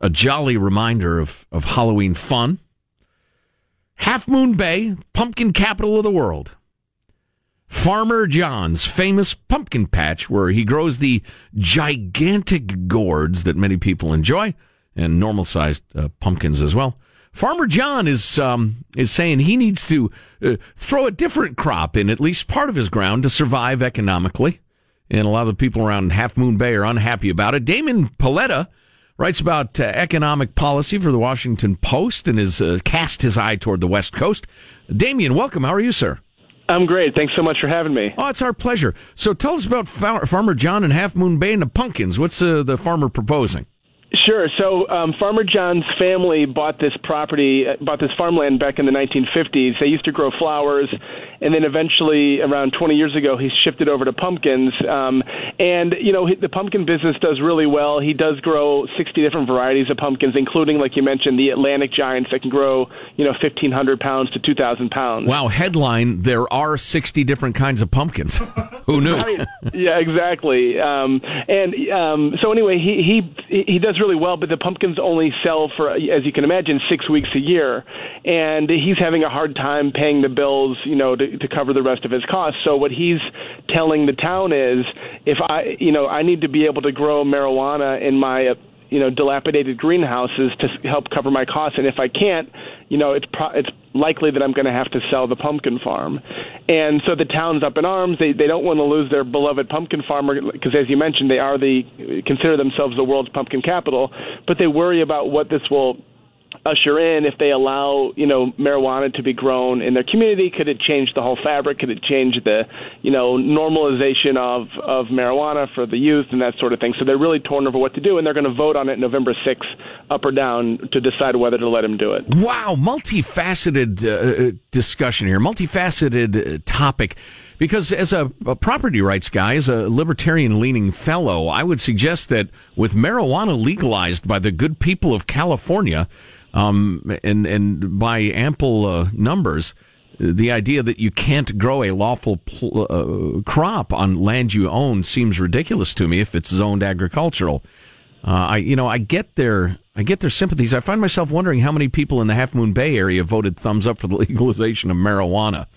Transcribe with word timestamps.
a 0.03 0.09
jolly 0.09 0.57
reminder 0.57 1.17
of 1.17 1.47
of 1.51 1.63
Halloween 1.63 2.13
fun. 2.13 2.59
Half 3.95 4.27
Moon 4.27 4.53
Bay, 4.53 4.97
pumpkin 5.13 5.53
capital 5.53 5.97
of 5.97 6.03
the 6.03 6.11
world. 6.11 6.55
Farmer 7.67 8.27
John's 8.27 8.85
famous 8.85 9.33
pumpkin 9.33 9.87
patch, 9.87 10.29
where 10.29 10.49
he 10.49 10.65
grows 10.65 10.99
the 10.99 11.23
gigantic 11.55 12.87
gourds 12.87 13.45
that 13.45 13.55
many 13.55 13.77
people 13.77 14.13
enjoy, 14.13 14.53
and 14.95 15.19
normal 15.19 15.45
sized 15.45 15.83
uh, 15.95 16.09
pumpkins 16.19 16.61
as 16.61 16.75
well. 16.75 16.99
Farmer 17.31 17.65
John 17.65 18.05
is 18.05 18.37
um, 18.37 18.83
is 18.97 19.09
saying 19.09 19.39
he 19.39 19.55
needs 19.55 19.87
to 19.87 20.11
uh, 20.41 20.57
throw 20.75 21.07
a 21.07 21.11
different 21.11 21.55
crop 21.55 21.95
in 21.95 22.09
at 22.09 22.19
least 22.19 22.49
part 22.49 22.69
of 22.69 22.75
his 22.75 22.89
ground 22.89 23.23
to 23.23 23.29
survive 23.29 23.81
economically. 23.81 24.59
And 25.09 25.25
a 25.25 25.29
lot 25.29 25.41
of 25.41 25.47
the 25.47 25.53
people 25.53 25.81
around 25.81 26.11
Half 26.11 26.35
Moon 26.35 26.57
Bay 26.57 26.73
are 26.73 26.85
unhappy 26.85 27.29
about 27.29 27.55
it. 27.55 27.65
Damian 27.65 28.09
Paletta 28.09 28.67
writes 29.17 29.39
about 29.39 29.79
uh, 29.79 29.83
economic 29.83 30.55
policy 30.55 30.97
for 30.97 31.11
the 31.11 31.19
Washington 31.19 31.75
Post 31.75 32.27
and 32.27 32.39
has 32.39 32.61
uh, 32.61 32.79
cast 32.83 33.21
his 33.21 33.37
eye 33.37 33.55
toward 33.55 33.81
the 33.81 33.87
West 33.87 34.13
Coast. 34.13 34.47
Damian, 34.95 35.35
welcome. 35.35 35.63
How 35.63 35.73
are 35.73 35.79
you, 35.79 35.91
sir? 35.91 36.19
I'm 36.69 36.85
great. 36.85 37.13
Thanks 37.15 37.33
so 37.35 37.43
much 37.43 37.57
for 37.59 37.67
having 37.67 37.93
me. 37.93 38.13
Oh, 38.17 38.27
it's 38.27 38.41
our 38.41 38.53
pleasure. 38.53 38.95
So 39.15 39.33
tell 39.33 39.53
us 39.53 39.65
about 39.65 39.87
Far- 39.87 40.25
Farmer 40.25 40.53
John 40.53 40.83
and 40.83 40.93
Half 40.93 41.15
Moon 41.15 41.37
Bay 41.37 41.53
and 41.53 41.61
the 41.61 41.67
pumpkins. 41.67 42.19
What's 42.19 42.41
uh, 42.41 42.63
the 42.63 42.77
farmer 42.77 43.09
proposing? 43.09 43.65
Sure. 44.25 44.47
So 44.57 44.87
um, 44.89 45.13
Farmer 45.19 45.43
John's 45.43 45.83
family 45.99 46.45
bought 46.45 46.79
this 46.79 46.93
property, 47.03 47.65
uh, 47.67 47.83
bought 47.83 47.99
this 47.99 48.11
farmland 48.17 48.59
back 48.59 48.79
in 48.79 48.85
the 48.85 48.91
1950s. 48.91 49.73
They 49.79 49.87
used 49.87 50.05
to 50.05 50.11
grow 50.11 50.29
flowers, 50.39 50.87
and 51.41 51.53
then 51.53 51.63
eventually, 51.63 52.41
around 52.41 52.73
20 52.77 52.95
years 52.95 53.15
ago, 53.15 53.37
he 53.37 53.49
shifted 53.63 53.87
over 53.89 54.05
to 54.05 54.13
pumpkins. 54.13 54.73
Um, 54.87 55.23
and 55.59 55.95
you 56.01 56.11
know, 56.11 56.27
the 56.39 56.49
pumpkin 56.49 56.85
business 56.85 57.15
does 57.21 57.39
really 57.41 57.65
well. 57.65 57.99
He 57.99 58.13
does 58.13 58.39
grow 58.39 58.85
60 58.97 59.21
different 59.21 59.47
varieties 59.47 59.89
of 59.89 59.97
pumpkins, 59.97 60.35
including, 60.37 60.77
like 60.77 60.95
you 60.95 61.03
mentioned, 61.03 61.37
the 61.37 61.49
Atlantic 61.49 61.91
giants 61.93 62.29
that 62.31 62.41
can 62.41 62.49
grow, 62.49 62.87
you 63.15 63.25
know, 63.25 63.31
1,500 63.31 63.99
pounds 63.99 64.31
to 64.31 64.39
2,000 64.39 64.89
pounds. 64.89 65.27
Wow! 65.27 65.47
Headline: 65.47 66.21
There 66.21 66.51
are 66.51 66.77
60 66.77 67.23
different 67.23 67.55
kinds 67.55 67.81
of 67.81 67.91
pumpkins. 67.91 68.37
Who 68.85 69.01
knew? 69.01 69.15
Right. 69.15 69.47
Yeah, 69.73 69.99
exactly. 69.99 70.79
Um, 70.79 71.21
and 71.47 71.73
um, 71.91 72.33
so 72.41 72.51
anyway, 72.51 72.77
he 72.77 73.21
he 73.47 73.63
he 73.65 73.79
does 73.79 73.99
really 73.99 74.15
well, 74.15 74.37
but 74.37 74.49
the 74.49 74.57
pumpkins 74.57 74.97
only 75.01 75.31
sell 75.43 75.71
for, 75.75 75.91
as 75.91 76.25
you 76.25 76.31
can 76.31 76.43
imagine, 76.43 76.79
six 76.89 77.09
weeks 77.09 77.29
a 77.35 77.39
year, 77.39 77.83
and 78.25 78.69
he's 78.69 78.97
having 78.99 79.23
a 79.23 79.29
hard 79.29 79.55
time 79.55 79.91
paying 79.91 80.21
the 80.21 80.29
bills, 80.29 80.77
you 80.85 80.95
know, 80.95 81.15
to, 81.15 81.32
to 81.39 81.47
cover 81.47 81.73
the 81.73 81.83
rest 81.83 82.05
of 82.05 82.11
his 82.11 82.23
costs. 82.29 82.59
So 82.63 82.75
what 82.75 82.91
he's 82.91 83.19
telling 83.69 84.05
the 84.05 84.13
town 84.13 84.51
is, 84.53 84.85
if 85.25 85.37
I, 85.41 85.75
you 85.79 85.91
know, 85.91 86.07
I 86.07 86.23
need 86.23 86.41
to 86.41 86.49
be 86.49 86.65
able 86.65 86.81
to 86.83 86.91
grow 86.91 87.23
marijuana 87.23 88.01
in 88.05 88.15
my 88.15 88.53
you 88.93 88.99
know 88.99 89.09
dilapidated 89.09 89.77
greenhouses 89.77 90.51
to 90.59 90.67
help 90.87 91.09
cover 91.09 91.31
my 91.31 91.45
costs. 91.45 91.79
And 91.79 91.87
if 91.87 91.95
I 91.97 92.07
can't 92.07 92.47
you 92.89 92.97
know 92.97 93.13
it's 93.13 93.25
pro- 93.33 93.49
it's 93.49 93.69
likely 93.95 94.29
that 94.29 94.43
I'm 94.43 94.53
going 94.53 94.65
to 94.65 94.71
have 94.71 94.91
to 94.91 94.99
sell 95.09 95.27
the 95.27 95.35
pumpkin 95.35 95.79
farm. 95.83 96.19
And 96.67 97.01
so 97.05 97.15
the 97.15 97.25
town's 97.25 97.63
up 97.63 97.77
in 97.77 97.85
arms. 97.85 98.17
They 98.19 98.33
they 98.33 98.45
don't 98.45 98.63
want 98.63 98.77
to 98.77 98.83
lose 98.83 99.09
their 99.09 99.23
beloved 99.23 99.67
pumpkin 99.67 100.03
farmer 100.07 100.39
because 100.39 100.75
as 100.79 100.87
you 100.89 100.97
mentioned 100.97 101.31
they 101.31 101.39
are 101.39 101.57
the 101.57 101.81
consider 102.27 102.55
themselves 102.55 102.95
the 102.95 103.03
world's 103.03 103.29
pumpkin 103.29 103.63
capital. 103.63 104.11
But 104.45 104.57
they 104.59 104.67
worry 104.67 105.01
about 105.01 105.31
what 105.31 105.49
this 105.49 105.61
will 105.71 105.97
usher 106.65 106.99
in 106.99 107.25
if 107.25 107.37
they 107.39 107.51
allow 107.51 108.11
you 108.15 108.25
know 108.25 108.51
marijuana 108.53 109.13
to 109.13 109.23
be 109.23 109.33
grown 109.33 109.81
in 109.81 109.93
their 109.93 110.03
community 110.03 110.49
could 110.49 110.67
it 110.67 110.79
change 110.79 111.13
the 111.15 111.21
whole 111.21 111.37
fabric? 111.43 111.79
Could 111.79 111.89
it 111.89 112.01
change 112.03 112.35
the 112.43 112.63
you 113.01 113.11
know 113.11 113.37
normalization 113.37 114.37
of 114.37 114.67
of 114.81 115.07
marijuana 115.07 115.67
for 115.73 115.85
the 115.85 115.97
youth 115.97 116.27
and 116.31 116.41
that 116.41 116.53
sort 116.59 116.73
of 116.73 116.79
thing? 116.79 116.93
So 116.99 117.05
they're 117.05 117.17
really 117.17 117.39
torn 117.39 117.67
over 117.67 117.77
what 117.77 117.93
to 117.95 118.01
do 118.01 118.17
and 118.17 118.25
they're 118.25 118.33
going 118.33 118.45
to 118.45 118.53
vote 118.53 118.75
on 118.75 118.89
it 118.89 118.99
November 118.99 119.33
6th 119.45 119.61
up 120.09 120.23
or 120.23 120.31
down 120.31 120.89
to 120.91 121.01
decide 121.01 121.35
whether 121.35 121.57
to 121.57 121.69
let 121.69 121.83
him 121.83 121.97
do 121.97 122.13
it. 122.13 122.23
Wow 122.29 122.75
multifaceted 122.77 124.03
uh, 124.03 124.57
discussion 124.71 125.27
here 125.27 125.39
multifaceted 125.39 126.55
uh, 126.55 126.59
topic 126.65 127.15
because 127.57 127.91
as 127.91 128.13
a, 128.13 128.31
a, 128.45 128.55
property 128.55 129.01
rights 129.01 129.29
guy, 129.29 129.55
as 129.55 129.69
a 129.69 129.89
libertarian 129.89 130.59
leaning 130.59 130.91
fellow, 130.91 131.47
I 131.47 131.63
would 131.63 131.79
suggest 131.79 132.29
that 132.29 132.49
with 132.75 132.93
marijuana 132.93 133.61
legalized 133.61 134.27
by 134.27 134.39
the 134.39 134.51
good 134.51 134.79
people 134.79 135.13
of 135.13 135.27
California, 135.27 136.07
um, 136.53 137.17
and 137.23 137.45
and 137.45 137.99
by 137.99 138.19
ample 138.19 138.85
uh, 138.85 139.09
numbers, 139.13 139.73
the 140.19 140.51
idea 140.51 140.83
that 140.83 140.99
you 140.99 141.11
can't 141.11 141.57
grow 141.57 141.83
a 141.83 141.91
lawful 141.91 142.37
pl- 142.37 142.87
uh, 142.89 143.41
crop 143.41 143.91
on 143.91 144.17
land 144.17 144.53
you 144.53 144.69
own 144.69 145.03
seems 145.03 145.39
ridiculous 145.39 145.93
to 145.95 146.07
me 146.07 146.19
if 146.19 146.35
it's 146.35 146.49
zoned 146.49 146.83
agricultural. 146.83 147.63
Uh, 148.23 148.31
I 148.51 148.57
you 148.57 148.75
know 148.75 148.87
I 148.87 148.99
get 148.99 149.35
their 149.35 149.77
I 149.95 150.03
get 150.03 150.19
their 150.21 150.29
sympathies. 150.29 150.73
I 150.73 150.79
find 150.79 151.01
myself 151.01 151.31
wondering 151.31 151.59
how 151.59 151.71
many 151.71 151.87
people 151.87 152.21
in 152.21 152.27
the 152.27 152.35
Half 152.35 152.53
Moon 152.53 152.73
Bay 152.73 152.97
area 152.97 153.23
voted 153.23 153.57
thumbs 153.57 153.85
up 153.85 153.97
for 153.97 154.07
the 154.07 154.15
legalization 154.27 154.89
of 154.91 154.97
marijuana. 154.97 155.67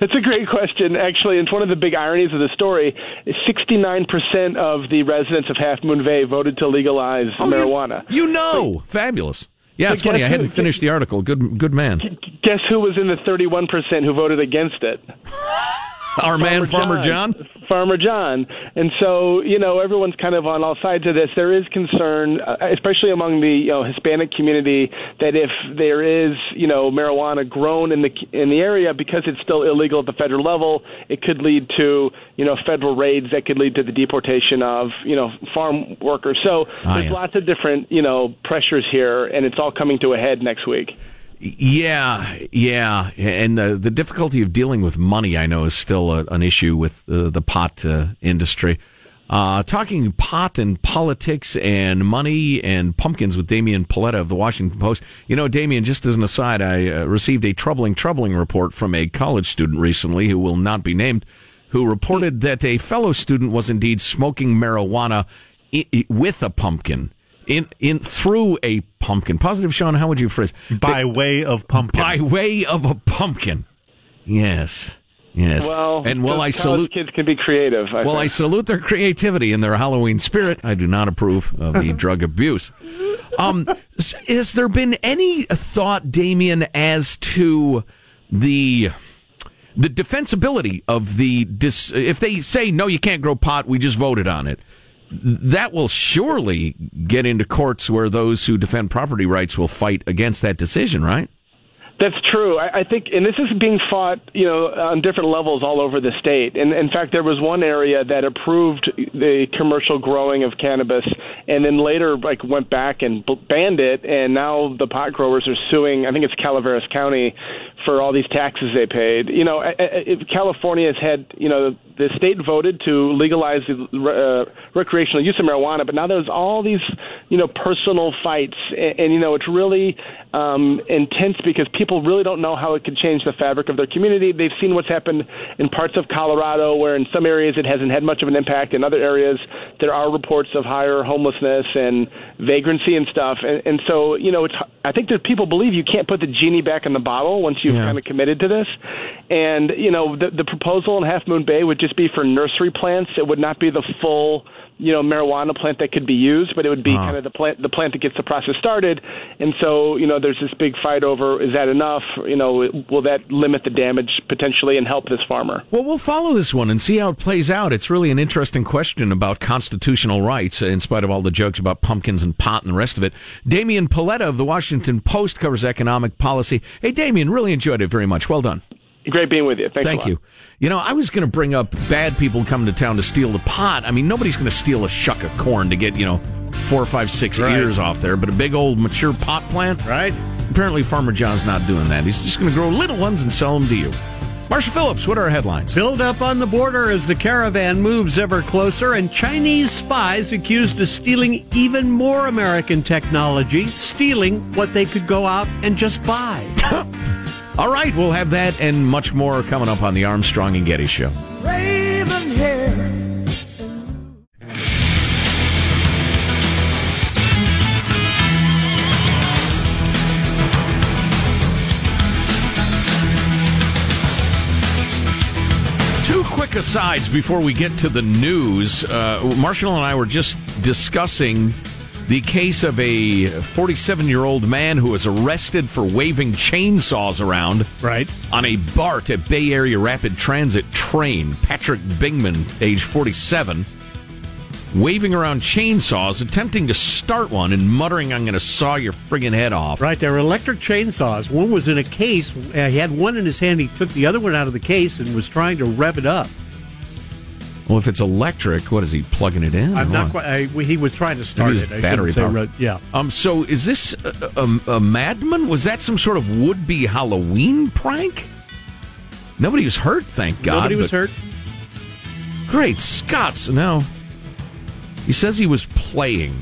That's 0.00 0.14
a 0.14 0.20
great 0.20 0.48
question, 0.48 0.96
actually. 0.96 1.38
And 1.38 1.46
it's 1.46 1.52
one 1.52 1.62
of 1.62 1.68
the 1.68 1.76
big 1.76 1.94
ironies 1.94 2.32
of 2.32 2.40
the 2.40 2.48
story. 2.54 2.94
69% 3.26 4.56
of 4.56 4.90
the 4.90 5.02
residents 5.02 5.50
of 5.50 5.56
Half 5.56 5.82
Moon 5.82 6.04
Bay 6.04 6.24
voted 6.24 6.58
to 6.58 6.68
legalize 6.68 7.26
oh, 7.38 7.46
marijuana. 7.46 8.04
You, 8.08 8.26
you 8.26 8.32
know, 8.32 8.76
but, 8.76 8.86
fabulous. 8.86 9.48
Yeah, 9.76 9.92
it's 9.92 10.02
funny. 10.02 10.24
I 10.24 10.28
hadn't 10.28 10.46
who, 10.46 10.52
finished 10.52 10.80
the 10.80 10.88
article. 10.88 11.22
Good, 11.22 11.58
good 11.58 11.72
man. 11.72 11.98
Guess 12.42 12.60
who 12.68 12.80
was 12.80 12.98
in 13.00 13.06
the 13.06 13.16
31% 13.26 14.04
who 14.04 14.12
voted 14.12 14.40
against 14.40 14.82
it? 14.82 15.00
Our 16.22 16.38
Farmer 16.38 16.44
man, 16.44 16.66
Farmer 16.66 17.02
John. 17.02 17.32
John. 17.34 17.48
Farmer 17.68 17.96
John. 17.96 18.46
And 18.74 18.90
so, 18.98 19.42
you 19.42 19.58
know, 19.58 19.78
everyone's 19.78 20.16
kind 20.16 20.34
of 20.34 20.46
on 20.46 20.64
all 20.64 20.76
sides 20.80 21.06
of 21.06 21.14
this. 21.14 21.28
There 21.36 21.56
is 21.56 21.66
concern, 21.68 22.40
uh, 22.40 22.56
especially 22.72 23.10
among 23.12 23.40
the 23.40 23.50
you 23.50 23.68
know, 23.68 23.84
Hispanic 23.84 24.32
community, 24.32 24.90
that 25.20 25.36
if 25.36 25.50
there 25.76 26.02
is, 26.02 26.36
you 26.56 26.66
know, 26.66 26.90
marijuana 26.90 27.48
grown 27.48 27.92
in 27.92 28.02
the 28.02 28.10
in 28.32 28.48
the 28.48 28.58
area 28.58 28.94
because 28.94 29.22
it's 29.26 29.40
still 29.42 29.62
illegal 29.62 30.00
at 30.00 30.06
the 30.06 30.12
federal 30.12 30.42
level, 30.42 30.82
it 31.08 31.22
could 31.22 31.42
lead 31.42 31.68
to, 31.76 32.10
you 32.36 32.44
know, 32.44 32.56
federal 32.66 32.96
raids 32.96 33.26
that 33.32 33.44
could 33.44 33.58
lead 33.58 33.74
to 33.74 33.82
the 33.82 33.92
deportation 33.92 34.62
of, 34.62 34.88
you 35.04 35.14
know, 35.14 35.30
farm 35.54 35.96
workers. 36.00 36.38
So 36.42 36.66
ah, 36.84 36.94
there's 36.94 37.04
yes. 37.06 37.12
lots 37.12 37.34
of 37.34 37.46
different, 37.46 37.92
you 37.92 38.02
know, 38.02 38.34
pressures 38.44 38.86
here, 38.90 39.26
and 39.26 39.44
it's 39.44 39.58
all 39.58 39.72
coming 39.72 39.98
to 40.00 40.14
a 40.14 40.18
head 40.18 40.42
next 40.42 40.66
week. 40.66 40.98
Yeah, 41.40 42.36
yeah, 42.50 43.10
and 43.16 43.56
the 43.56 43.76
the 43.76 43.90
difficulty 43.92 44.42
of 44.42 44.52
dealing 44.52 44.80
with 44.82 44.98
money, 44.98 45.36
I 45.36 45.46
know, 45.46 45.64
is 45.64 45.74
still 45.74 46.10
a, 46.12 46.24
an 46.32 46.42
issue 46.42 46.76
with 46.76 47.04
uh, 47.08 47.30
the 47.30 47.40
pot 47.40 47.84
uh, 47.84 48.08
industry. 48.20 48.78
Uh, 49.30 49.62
talking 49.62 50.10
pot 50.12 50.58
and 50.58 50.80
politics 50.80 51.54
and 51.56 52.04
money 52.04 52.64
and 52.64 52.96
pumpkins 52.96 53.36
with 53.36 53.46
Damian 53.46 53.84
Paletta 53.84 54.14
of 54.18 54.30
the 54.30 54.34
Washington 54.34 54.80
Post. 54.80 55.02
You 55.26 55.36
know, 55.36 55.48
Damian, 55.48 55.84
just 55.84 56.06
as 56.06 56.16
an 56.16 56.22
aside, 56.22 56.62
I 56.62 56.88
uh, 56.88 57.04
received 57.04 57.44
a 57.44 57.52
troubling, 57.52 57.94
troubling 57.94 58.34
report 58.34 58.72
from 58.72 58.94
a 58.94 59.06
college 59.06 59.46
student 59.46 59.78
recently 59.80 60.28
who 60.28 60.38
will 60.38 60.56
not 60.56 60.82
be 60.82 60.94
named, 60.94 61.26
who 61.68 61.86
reported 61.86 62.40
that 62.40 62.64
a 62.64 62.78
fellow 62.78 63.12
student 63.12 63.52
was 63.52 63.68
indeed 63.68 64.00
smoking 64.00 64.54
marijuana 64.54 65.26
i- 65.74 65.86
i- 65.94 66.06
with 66.08 66.42
a 66.42 66.48
pumpkin. 66.50 67.12
In, 67.48 67.68
in 67.80 67.98
through 67.98 68.58
a 68.62 68.80
pumpkin. 69.00 69.38
Positive, 69.38 69.74
Sean. 69.74 69.94
How 69.94 70.06
would 70.06 70.20
you 70.20 70.28
phrase? 70.28 70.52
By 70.70 71.04
way 71.04 71.44
of 71.44 71.66
pumpkin. 71.66 72.00
By 72.00 72.20
way 72.20 72.64
of 72.64 72.84
a 72.84 72.94
pumpkin. 72.94 73.64
Yes. 74.24 74.98
Yes. 75.34 75.68
Well, 75.68 76.02
and 76.04 76.22
while 76.22 76.40
I 76.40 76.50
salute 76.50 76.92
kids 76.92 77.10
can 77.10 77.24
be 77.24 77.36
creative. 77.36 77.86
I 77.88 78.04
well, 78.04 78.16
think. 78.16 78.18
I 78.18 78.26
salute 78.26 78.66
their 78.66 78.80
creativity 78.80 79.52
and 79.52 79.62
their 79.62 79.76
Halloween 79.76 80.18
spirit. 80.18 80.58
I 80.64 80.74
do 80.74 80.86
not 80.86 81.06
approve 81.06 81.54
of 81.60 81.74
the 81.74 81.92
drug 81.96 82.22
abuse. 82.22 82.72
Um, 83.38 83.68
has 84.26 84.52
there 84.54 84.68
been 84.68 84.94
any 84.94 85.44
thought, 85.44 86.10
Damian, 86.10 86.66
as 86.74 87.16
to 87.18 87.84
the 88.32 88.90
the 89.76 89.88
defensibility 89.88 90.82
of 90.88 91.18
the 91.18 91.44
dis- 91.44 91.92
if 91.92 92.18
they 92.18 92.40
say 92.40 92.72
no, 92.72 92.88
you 92.88 92.98
can't 92.98 93.22
grow 93.22 93.36
pot, 93.36 93.66
we 93.66 93.78
just 93.78 93.96
voted 93.96 94.26
on 94.26 94.48
it. 94.48 94.58
That 95.10 95.72
will 95.72 95.88
surely 95.88 96.74
get 97.06 97.26
into 97.26 97.44
courts 97.44 97.88
where 97.88 98.10
those 98.10 98.46
who 98.46 98.58
defend 98.58 98.90
property 98.90 99.26
rights 99.26 99.56
will 99.56 99.68
fight 99.68 100.02
against 100.06 100.42
that 100.42 100.56
decision, 100.58 101.02
right? 101.02 101.30
That's 102.00 102.14
true. 102.30 102.58
I, 102.58 102.80
I 102.80 102.84
think, 102.84 103.06
and 103.12 103.26
this 103.26 103.34
is 103.38 103.58
being 103.58 103.80
fought, 103.90 104.20
you 104.32 104.46
know, 104.46 104.66
on 104.66 105.00
different 105.00 105.30
levels 105.30 105.64
all 105.64 105.80
over 105.80 106.00
the 106.00 106.12
state. 106.20 106.56
And 106.56 106.72
in 106.72 106.88
fact, 106.90 107.10
there 107.10 107.24
was 107.24 107.40
one 107.40 107.64
area 107.64 108.04
that 108.04 108.22
approved 108.22 108.90
the 108.96 109.46
commercial 109.56 109.98
growing 109.98 110.44
of 110.44 110.52
cannabis, 110.60 111.04
and 111.48 111.64
then 111.64 111.78
later, 111.78 112.16
like, 112.16 112.44
went 112.44 112.70
back 112.70 113.02
and 113.02 113.24
banned 113.48 113.80
it. 113.80 114.04
And 114.04 114.32
now 114.32 114.76
the 114.78 114.86
pot 114.86 115.12
growers 115.12 115.48
are 115.48 115.58
suing. 115.72 116.06
I 116.06 116.12
think 116.12 116.24
it's 116.24 116.34
Calaveras 116.34 116.86
County 116.92 117.34
for 117.84 118.00
all 118.00 118.12
these 118.12 118.28
taxes 118.30 118.70
they 118.74 118.86
paid. 118.86 119.28
You 119.28 119.44
know, 119.44 119.62
California 120.32 120.92
has 120.92 121.02
had, 121.02 121.26
you 121.36 121.48
know, 121.48 121.76
the 121.96 122.10
state 122.16 122.36
voted 122.44 122.80
to 122.84 123.12
legalize 123.12 123.62
the 123.66 123.74
uh, 123.74 124.70
recreational 124.74 125.24
use 125.24 125.34
of 125.40 125.44
marijuana, 125.44 125.84
but 125.84 125.96
now 125.96 126.06
there's 126.06 126.28
all 126.28 126.62
these, 126.62 126.80
you 127.28 127.36
know, 127.36 127.48
personal 127.48 128.12
fights, 128.22 128.56
and, 128.70 129.00
and 129.00 129.12
you 129.12 129.18
know, 129.18 129.34
it's 129.34 129.48
really 129.48 129.96
um, 130.32 130.80
intense 130.88 131.36
because 131.44 131.66
people 131.88 132.02
really 132.02 132.22
don't 132.22 132.42
know 132.42 132.54
how 132.54 132.74
it 132.74 132.84
could 132.84 132.96
change 132.98 133.24
the 133.24 133.32
fabric 133.32 133.70
of 133.70 133.76
their 133.78 133.86
community. 133.86 134.30
They've 134.30 134.52
seen 134.60 134.74
what's 134.74 134.88
happened 134.88 135.24
in 135.58 135.70
parts 135.70 135.94
of 135.96 136.04
Colorado, 136.08 136.76
where 136.76 136.94
in 136.96 137.06
some 137.14 137.24
areas 137.24 137.54
it 137.56 137.64
hasn't 137.64 137.90
had 137.90 138.02
much 138.02 138.20
of 138.20 138.28
an 138.28 138.36
impact. 138.36 138.74
In 138.74 138.84
other 138.84 138.98
areas, 138.98 139.38
there 139.80 139.94
are 139.94 140.12
reports 140.12 140.50
of 140.54 140.64
higher 140.66 141.02
homelessness 141.02 141.64
and 141.74 142.06
vagrancy 142.40 142.94
and 142.94 143.06
stuff. 143.10 143.38
And, 143.42 143.62
and 143.64 143.80
so, 143.88 144.16
you 144.16 144.30
know, 144.30 144.44
it's 144.44 144.54
I 144.84 144.92
think 144.92 145.08
that 145.08 145.24
people 145.24 145.46
believe 145.46 145.72
you 145.72 145.84
can't 145.84 146.06
put 146.06 146.20
the 146.20 146.26
genie 146.26 146.62
back 146.62 146.84
in 146.84 146.92
the 146.92 146.98
bottle 147.00 147.40
once 147.42 147.56
you've 147.62 147.74
Yeah. 147.74 147.86
kind 147.86 147.96
of 147.98 148.04
committed 148.04 148.40
to 148.40 148.48
this. 148.48 148.66
And 149.30 149.72
you 149.76 149.90
know, 149.90 150.14
the, 150.16 150.28
the 150.30 150.44
proposal 150.44 150.98
in 150.98 151.04
Half 151.08 151.26
Moon 151.26 151.44
Bay 151.46 151.64
would 151.64 151.80
just 151.80 151.96
be 151.96 152.08
for 152.14 152.22
nursery 152.22 152.70
plants. 152.70 153.10
It 153.16 153.26
would 153.26 153.38
not 153.38 153.58
be 153.58 153.70
the 153.70 153.82
full 154.02 154.44
you 154.78 154.92
know 154.92 155.02
marijuana 155.02 155.54
plant 155.56 155.78
that 155.80 155.92
could 155.92 156.06
be 156.06 156.14
used, 156.14 156.54
but 156.56 156.64
it 156.64 156.68
would 156.70 156.82
be 156.84 156.94
Ah. 156.94 157.04
kind 157.06 157.16
of 157.16 157.24
the 157.24 157.30
plant 157.30 157.60
the 157.60 157.68
plant 157.68 157.92
that 157.92 158.00
gets 158.00 158.16
the 158.16 158.22
process 158.22 158.54
started. 158.58 159.00
And 159.40 159.54
so 159.60 159.96
you 159.96 160.06
know 160.06 160.18
there's 160.20 160.38
this 160.40 160.52
big 160.58 160.74
fight 160.82 161.04
over 161.04 161.42
is 161.42 161.52
that 161.52 161.68
enough? 161.68 162.02
You 162.26 162.36
know 162.36 162.70
will 162.90 163.02
that 163.02 163.30
limit 163.30 163.64
the 163.64 163.70
damage 163.70 164.10
potentially 164.28 164.76
and 164.78 164.86
help 164.86 165.08
this 165.08 165.20
farmer? 165.28 165.62
Well, 165.70 165.84
we'll 165.84 165.98
follow 165.98 166.32
this 166.34 166.54
one 166.54 166.70
and 166.70 166.80
see 166.80 166.96
how 166.98 167.10
it 167.10 167.18
plays 167.18 167.50
out. 167.50 167.72
It's 167.72 167.90
really 167.90 168.10
an 168.10 168.18
interesting 168.18 168.64
question 168.64 169.12
about 169.12 169.40
constitutional 169.40 170.22
rights, 170.22 170.62
in 170.62 170.80
spite 170.80 171.04
of 171.04 171.10
all 171.10 171.22
the 171.22 171.30
jokes 171.30 171.58
about 171.58 171.80
pumpkins 171.80 172.22
and 172.22 172.36
pot 172.38 172.62
and 172.62 172.72
the 172.72 172.76
rest 172.76 172.96
of 172.96 173.02
it. 173.04 173.12
Damian 173.46 173.88
Paletta 173.88 174.22
of 174.28 174.36
the 174.36 174.44
Washington 174.44 175.00
Post 175.00 175.38
covers 175.40 175.64
economic 175.64 176.18
policy. 176.18 176.62
Hey, 176.80 176.92
Damian, 176.92 177.30
really 177.30 177.52
enjoyed 177.52 177.80
it 177.80 177.88
very 177.88 178.06
much. 178.06 178.28
Well 178.28 178.42
done. 178.42 178.62
Great 179.10 179.30
being 179.30 179.46
with 179.46 179.58
you. 179.58 179.68
Thanks 179.68 179.80
a 179.86 179.88
Thank 179.88 180.00
lot. 180.02 180.08
you. 180.08 180.20
You 180.58 180.68
know, 180.68 180.78
I 180.78 180.92
was 180.92 181.08
going 181.10 181.22
to 181.22 181.30
bring 181.30 181.54
up 181.54 181.70
bad 181.88 182.16
people 182.18 182.44
coming 182.44 182.66
to 182.66 182.72
town 182.72 182.96
to 182.96 183.02
steal 183.02 183.30
the 183.32 183.38
pot. 183.40 183.84
I 183.84 183.90
mean, 183.90 184.06
nobody's 184.08 184.36
going 184.36 184.46
to 184.50 184.56
steal 184.56 184.84
a 184.84 184.88
shuck 184.88 185.22
of 185.22 185.36
corn 185.38 185.70
to 185.70 185.76
get, 185.76 185.96
you 185.96 186.04
know, 186.04 186.20
four, 186.52 186.84
five, 186.84 187.10
six 187.10 187.38
Right. 187.38 187.56
ears 187.56 187.78
off 187.78 188.00
there, 188.00 188.16
but 188.16 188.28
a 188.28 188.32
big 188.32 188.54
old 188.54 188.78
mature 188.78 189.14
pot 189.14 189.48
plant? 189.50 189.80
Right. 189.86 190.12
Apparently, 190.50 190.82
Farmer 190.82 191.12
John's 191.12 191.46
not 191.46 191.66
doing 191.66 191.88
that. 191.88 192.04
He's 192.04 192.20
just 192.20 192.38
going 192.38 192.50
to 192.50 192.54
grow 192.54 192.68
little 192.68 192.96
ones 192.96 193.22
and 193.22 193.32
sell 193.32 193.58
them 193.58 193.68
to 193.68 193.76
you. 193.76 193.92
Marshall 194.50 194.72
Phillips, 194.72 195.06
what 195.06 195.18
are 195.18 195.24
our 195.24 195.28
headlines? 195.30 195.74
Build 195.74 196.00
up 196.00 196.22
on 196.22 196.38
the 196.38 196.46
border 196.46 196.90
as 196.90 197.06
the 197.06 197.14
caravan 197.14 197.82
moves 197.82 198.18
ever 198.18 198.40
closer, 198.40 198.94
and 198.94 199.12
Chinese 199.12 199.70
spies 199.70 200.32
accused 200.32 200.80
of 200.80 200.88
stealing 200.88 201.46
even 201.52 201.90
more 201.90 202.28
American 202.28 202.82
technology, 202.82 203.66
stealing 203.72 204.40
what 204.54 204.72
they 204.72 204.86
could 204.86 205.06
go 205.06 205.26
out 205.26 205.46
and 205.62 205.76
just 205.76 206.02
buy. 206.04 206.42
All 207.58 207.72
right, 207.72 207.92
we'll 207.92 208.12
have 208.12 208.30
that 208.30 208.60
and 208.60 208.86
much 208.86 209.12
more 209.12 209.42
coming 209.42 209.68
up 209.68 209.82
on 209.82 209.92
the 209.92 210.04
Armstrong 210.04 210.54
and 210.54 210.64
Getty 210.64 210.86
Show. 210.86 211.08
Raven 211.42 212.30
hair. 212.30 212.68
Two 226.04 226.22
quick 226.22 226.54
asides 226.54 227.08
before 227.08 227.40
we 227.40 227.52
get 227.52 227.76
to 227.78 227.88
the 227.88 228.02
news. 228.02 228.84
Uh, 228.84 229.34
Marshall 229.36 229.74
and 229.74 229.84
I 229.84 229.96
were 229.96 230.06
just 230.06 230.38
discussing 230.62 231.52
the 232.08 232.22
case 232.22 232.64
of 232.64 232.80
a 232.80 233.26
47 233.26 234.08
year 234.08 234.24
old 234.24 234.48
man 234.48 234.78
who 234.78 234.92
was 234.92 235.06
arrested 235.06 235.68
for 235.68 235.84
waving 235.84 236.32
chainsaws 236.32 237.24
around 237.24 237.66
right. 237.82 238.10
on 238.32 238.46
a 238.46 238.56
BART, 238.74 239.10
a 239.10 239.18
Bay 239.18 239.52
Area 239.52 239.78
Rapid 239.78 240.16
Transit 240.16 240.64
train. 240.72 241.34
Patrick 241.42 241.80
Bingman, 241.80 242.62
age 242.62 242.82
47, 242.82 243.66
waving 244.74 245.12
around 245.12 245.42
chainsaws, 245.42 246.22
attempting 246.22 246.66
to 246.68 246.74
start 246.74 247.30
one 247.30 247.52
and 247.52 247.68
muttering, 247.68 248.14
I'm 248.14 248.24
going 248.24 248.32
to 248.32 248.40
saw 248.40 248.76
your 248.76 248.94
friggin' 248.94 249.34
head 249.34 249.52
off. 249.52 249.82
Right, 249.82 249.98
they 249.98 250.08
were 250.08 250.16
electric 250.16 250.60
chainsaws. 250.60 251.30
One 251.30 251.50
was 251.50 251.68
in 251.68 251.76
a 251.76 251.84
case. 251.84 252.34
Uh, 252.54 252.68
he 252.68 252.78
had 252.78 252.90
one 252.90 253.18
in 253.18 253.26
his 253.26 253.38
hand. 253.38 253.60
He 253.60 253.68
took 253.68 253.90
the 253.90 254.06
other 254.06 254.18
one 254.18 254.34
out 254.34 254.46
of 254.46 254.54
the 254.54 254.60
case 254.60 254.98
and 254.98 255.14
was 255.14 255.28
trying 255.28 255.58
to 255.58 255.66
rev 255.66 255.98
it 255.98 256.06
up. 256.06 256.28
Well, 257.68 257.76
if 257.76 257.86
it's 257.86 258.00
electric, 258.00 258.72
what 258.72 258.82
is 258.82 258.90
he 258.92 259.02
plugging 259.02 259.42
it 259.42 259.54
in? 259.54 259.76
I'm 259.76 259.92
not 259.92 260.10
quite. 260.10 260.24
I, 260.24 260.44
he 260.46 260.78
was 260.78 260.94
trying 260.94 261.18
to 261.18 261.24
start 261.24 261.54
it. 261.54 261.64
it's 261.64 261.72
I 261.72 261.80
battery 261.82 262.12
power. 262.14 262.28
re- 262.30 262.50
yeah. 262.58 262.78
Um. 262.94 263.10
So 263.10 263.42
is 263.44 263.64
this 263.66 263.94
a, 264.04 264.32
a, 264.36 264.72
a 264.76 264.80
madman? 264.80 265.48
Was 265.48 265.64
that 265.64 265.82
some 265.82 265.98
sort 265.98 266.16
of 266.16 266.40
would-be 266.40 266.86
Halloween 266.86 267.70
prank? 267.70 268.26
Nobody 269.38 269.64
was 269.64 269.76
hurt, 269.76 270.04
thank 270.04 270.42
God. 270.42 270.56
Nobody 270.56 270.76
was 270.76 270.90
hurt. 270.90 271.10
Great 272.48 272.80
Scots! 272.80 273.48
No, 273.48 273.80
he 275.04 275.12
says 275.12 275.36
he 275.36 275.46
was 275.46 275.66
playing. 275.66 276.34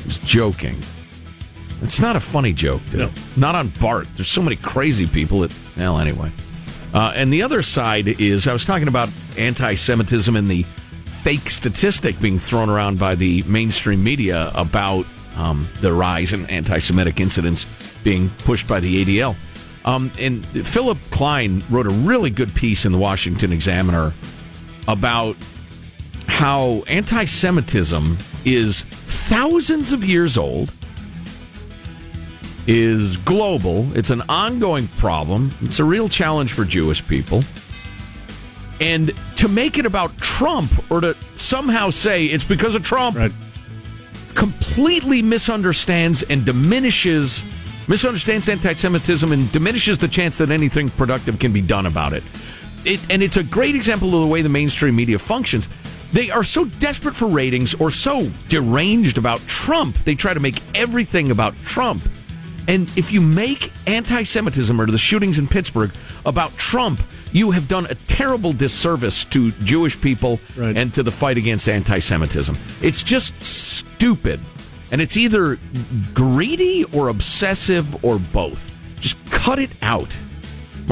He 0.00 0.04
was 0.06 0.18
joking. 0.18 0.76
It's 1.82 2.00
not 2.00 2.16
a 2.16 2.20
funny 2.20 2.52
joke, 2.52 2.82
dude. 2.90 3.00
No. 3.00 3.10
Not 3.36 3.54
on 3.54 3.68
Bart. 3.80 4.06
There's 4.16 4.28
so 4.28 4.42
many 4.42 4.56
crazy 4.56 5.06
people 5.06 5.40
that. 5.40 5.54
Well, 5.76 5.98
anyway. 6.00 6.32
Uh, 6.92 7.12
and 7.14 7.32
the 7.32 7.42
other 7.42 7.62
side 7.62 8.08
is 8.08 8.46
I 8.46 8.52
was 8.52 8.64
talking 8.64 8.88
about 8.88 9.08
anti-Semitism 9.38 10.36
and 10.36 10.50
the 10.50 10.64
fake 11.04 11.48
statistic 11.50 12.20
being 12.20 12.38
thrown 12.38 12.68
around 12.68 12.98
by 12.98 13.14
the 13.14 13.42
mainstream 13.44 14.02
media 14.02 14.50
about 14.54 15.06
um, 15.36 15.68
the 15.80 15.92
rise 15.92 16.32
in 16.32 16.46
anti-Semitic 16.46 17.20
incidents 17.20 17.64
being 18.02 18.28
pushed 18.38 18.66
by 18.66 18.80
the 18.80 19.04
ADL. 19.04 19.36
Um, 19.84 20.12
and 20.18 20.46
Philip 20.46 20.98
Klein 21.10 21.62
wrote 21.70 21.86
a 21.86 21.94
really 21.94 22.30
good 22.30 22.54
piece 22.54 22.84
in 22.84 22.92
the 22.92 22.98
Washington 22.98 23.52
Examiner 23.52 24.12
about 24.86 25.36
how 26.26 26.82
anti-Semitism 26.88 28.18
is 28.44 28.82
thousands 28.82 29.92
of 29.92 30.04
years 30.04 30.36
old 30.36 30.72
is 32.66 33.16
global. 33.18 33.86
It's 33.96 34.10
an 34.10 34.22
ongoing 34.28 34.88
problem. 34.98 35.52
It's 35.62 35.78
a 35.78 35.84
real 35.84 36.08
challenge 36.08 36.52
for 36.52 36.64
Jewish 36.64 37.06
people. 37.06 37.42
And 38.80 39.12
to 39.36 39.48
make 39.48 39.78
it 39.78 39.86
about 39.86 40.16
Trump 40.18 40.70
or 40.90 41.00
to 41.00 41.16
somehow 41.36 41.90
say 41.90 42.26
it's 42.26 42.44
because 42.44 42.74
of 42.74 42.82
Trump 42.82 43.16
completely 44.34 45.22
misunderstands 45.22 46.22
and 46.22 46.44
diminishes 46.44 47.44
misunderstands 47.88 48.48
anti-Semitism 48.48 49.30
and 49.32 49.50
diminishes 49.52 49.98
the 49.98 50.08
chance 50.08 50.38
that 50.38 50.50
anything 50.50 50.88
productive 50.90 51.38
can 51.38 51.52
be 51.52 51.60
done 51.60 51.86
about 51.86 52.12
it. 52.12 52.22
It 52.84 53.00
and 53.10 53.22
it's 53.22 53.36
a 53.36 53.44
great 53.44 53.74
example 53.74 54.14
of 54.14 54.20
the 54.20 54.26
way 54.26 54.42
the 54.42 54.48
mainstream 54.48 54.96
media 54.96 55.18
functions. 55.18 55.68
They 56.12 56.30
are 56.30 56.44
so 56.44 56.64
desperate 56.64 57.14
for 57.14 57.26
ratings 57.26 57.74
or 57.74 57.90
so 57.90 58.28
deranged 58.48 59.16
about 59.16 59.40
Trump, 59.46 59.96
they 59.98 60.14
try 60.14 60.34
to 60.34 60.40
make 60.40 60.60
everything 60.74 61.30
about 61.30 61.54
Trump. 61.64 62.02
And 62.68 62.90
if 62.96 63.12
you 63.12 63.20
make 63.20 63.72
anti 63.86 64.22
Semitism 64.22 64.80
or 64.80 64.86
the 64.86 64.98
shootings 64.98 65.38
in 65.38 65.48
Pittsburgh 65.48 65.92
about 66.24 66.56
Trump, 66.56 67.00
you 67.32 67.50
have 67.50 67.66
done 67.68 67.86
a 67.86 67.94
terrible 67.94 68.52
disservice 68.52 69.24
to 69.26 69.52
Jewish 69.52 70.00
people 70.00 70.38
and 70.58 70.92
to 70.94 71.02
the 71.02 71.10
fight 71.10 71.38
against 71.38 71.68
anti 71.68 71.98
Semitism. 71.98 72.56
It's 72.80 73.02
just 73.02 73.40
stupid. 73.42 74.40
And 74.90 75.00
it's 75.00 75.16
either 75.16 75.58
greedy 76.12 76.84
or 76.92 77.08
obsessive 77.08 78.04
or 78.04 78.18
both. 78.18 78.70
Just 79.00 79.24
cut 79.30 79.58
it 79.58 79.70
out. 79.80 80.16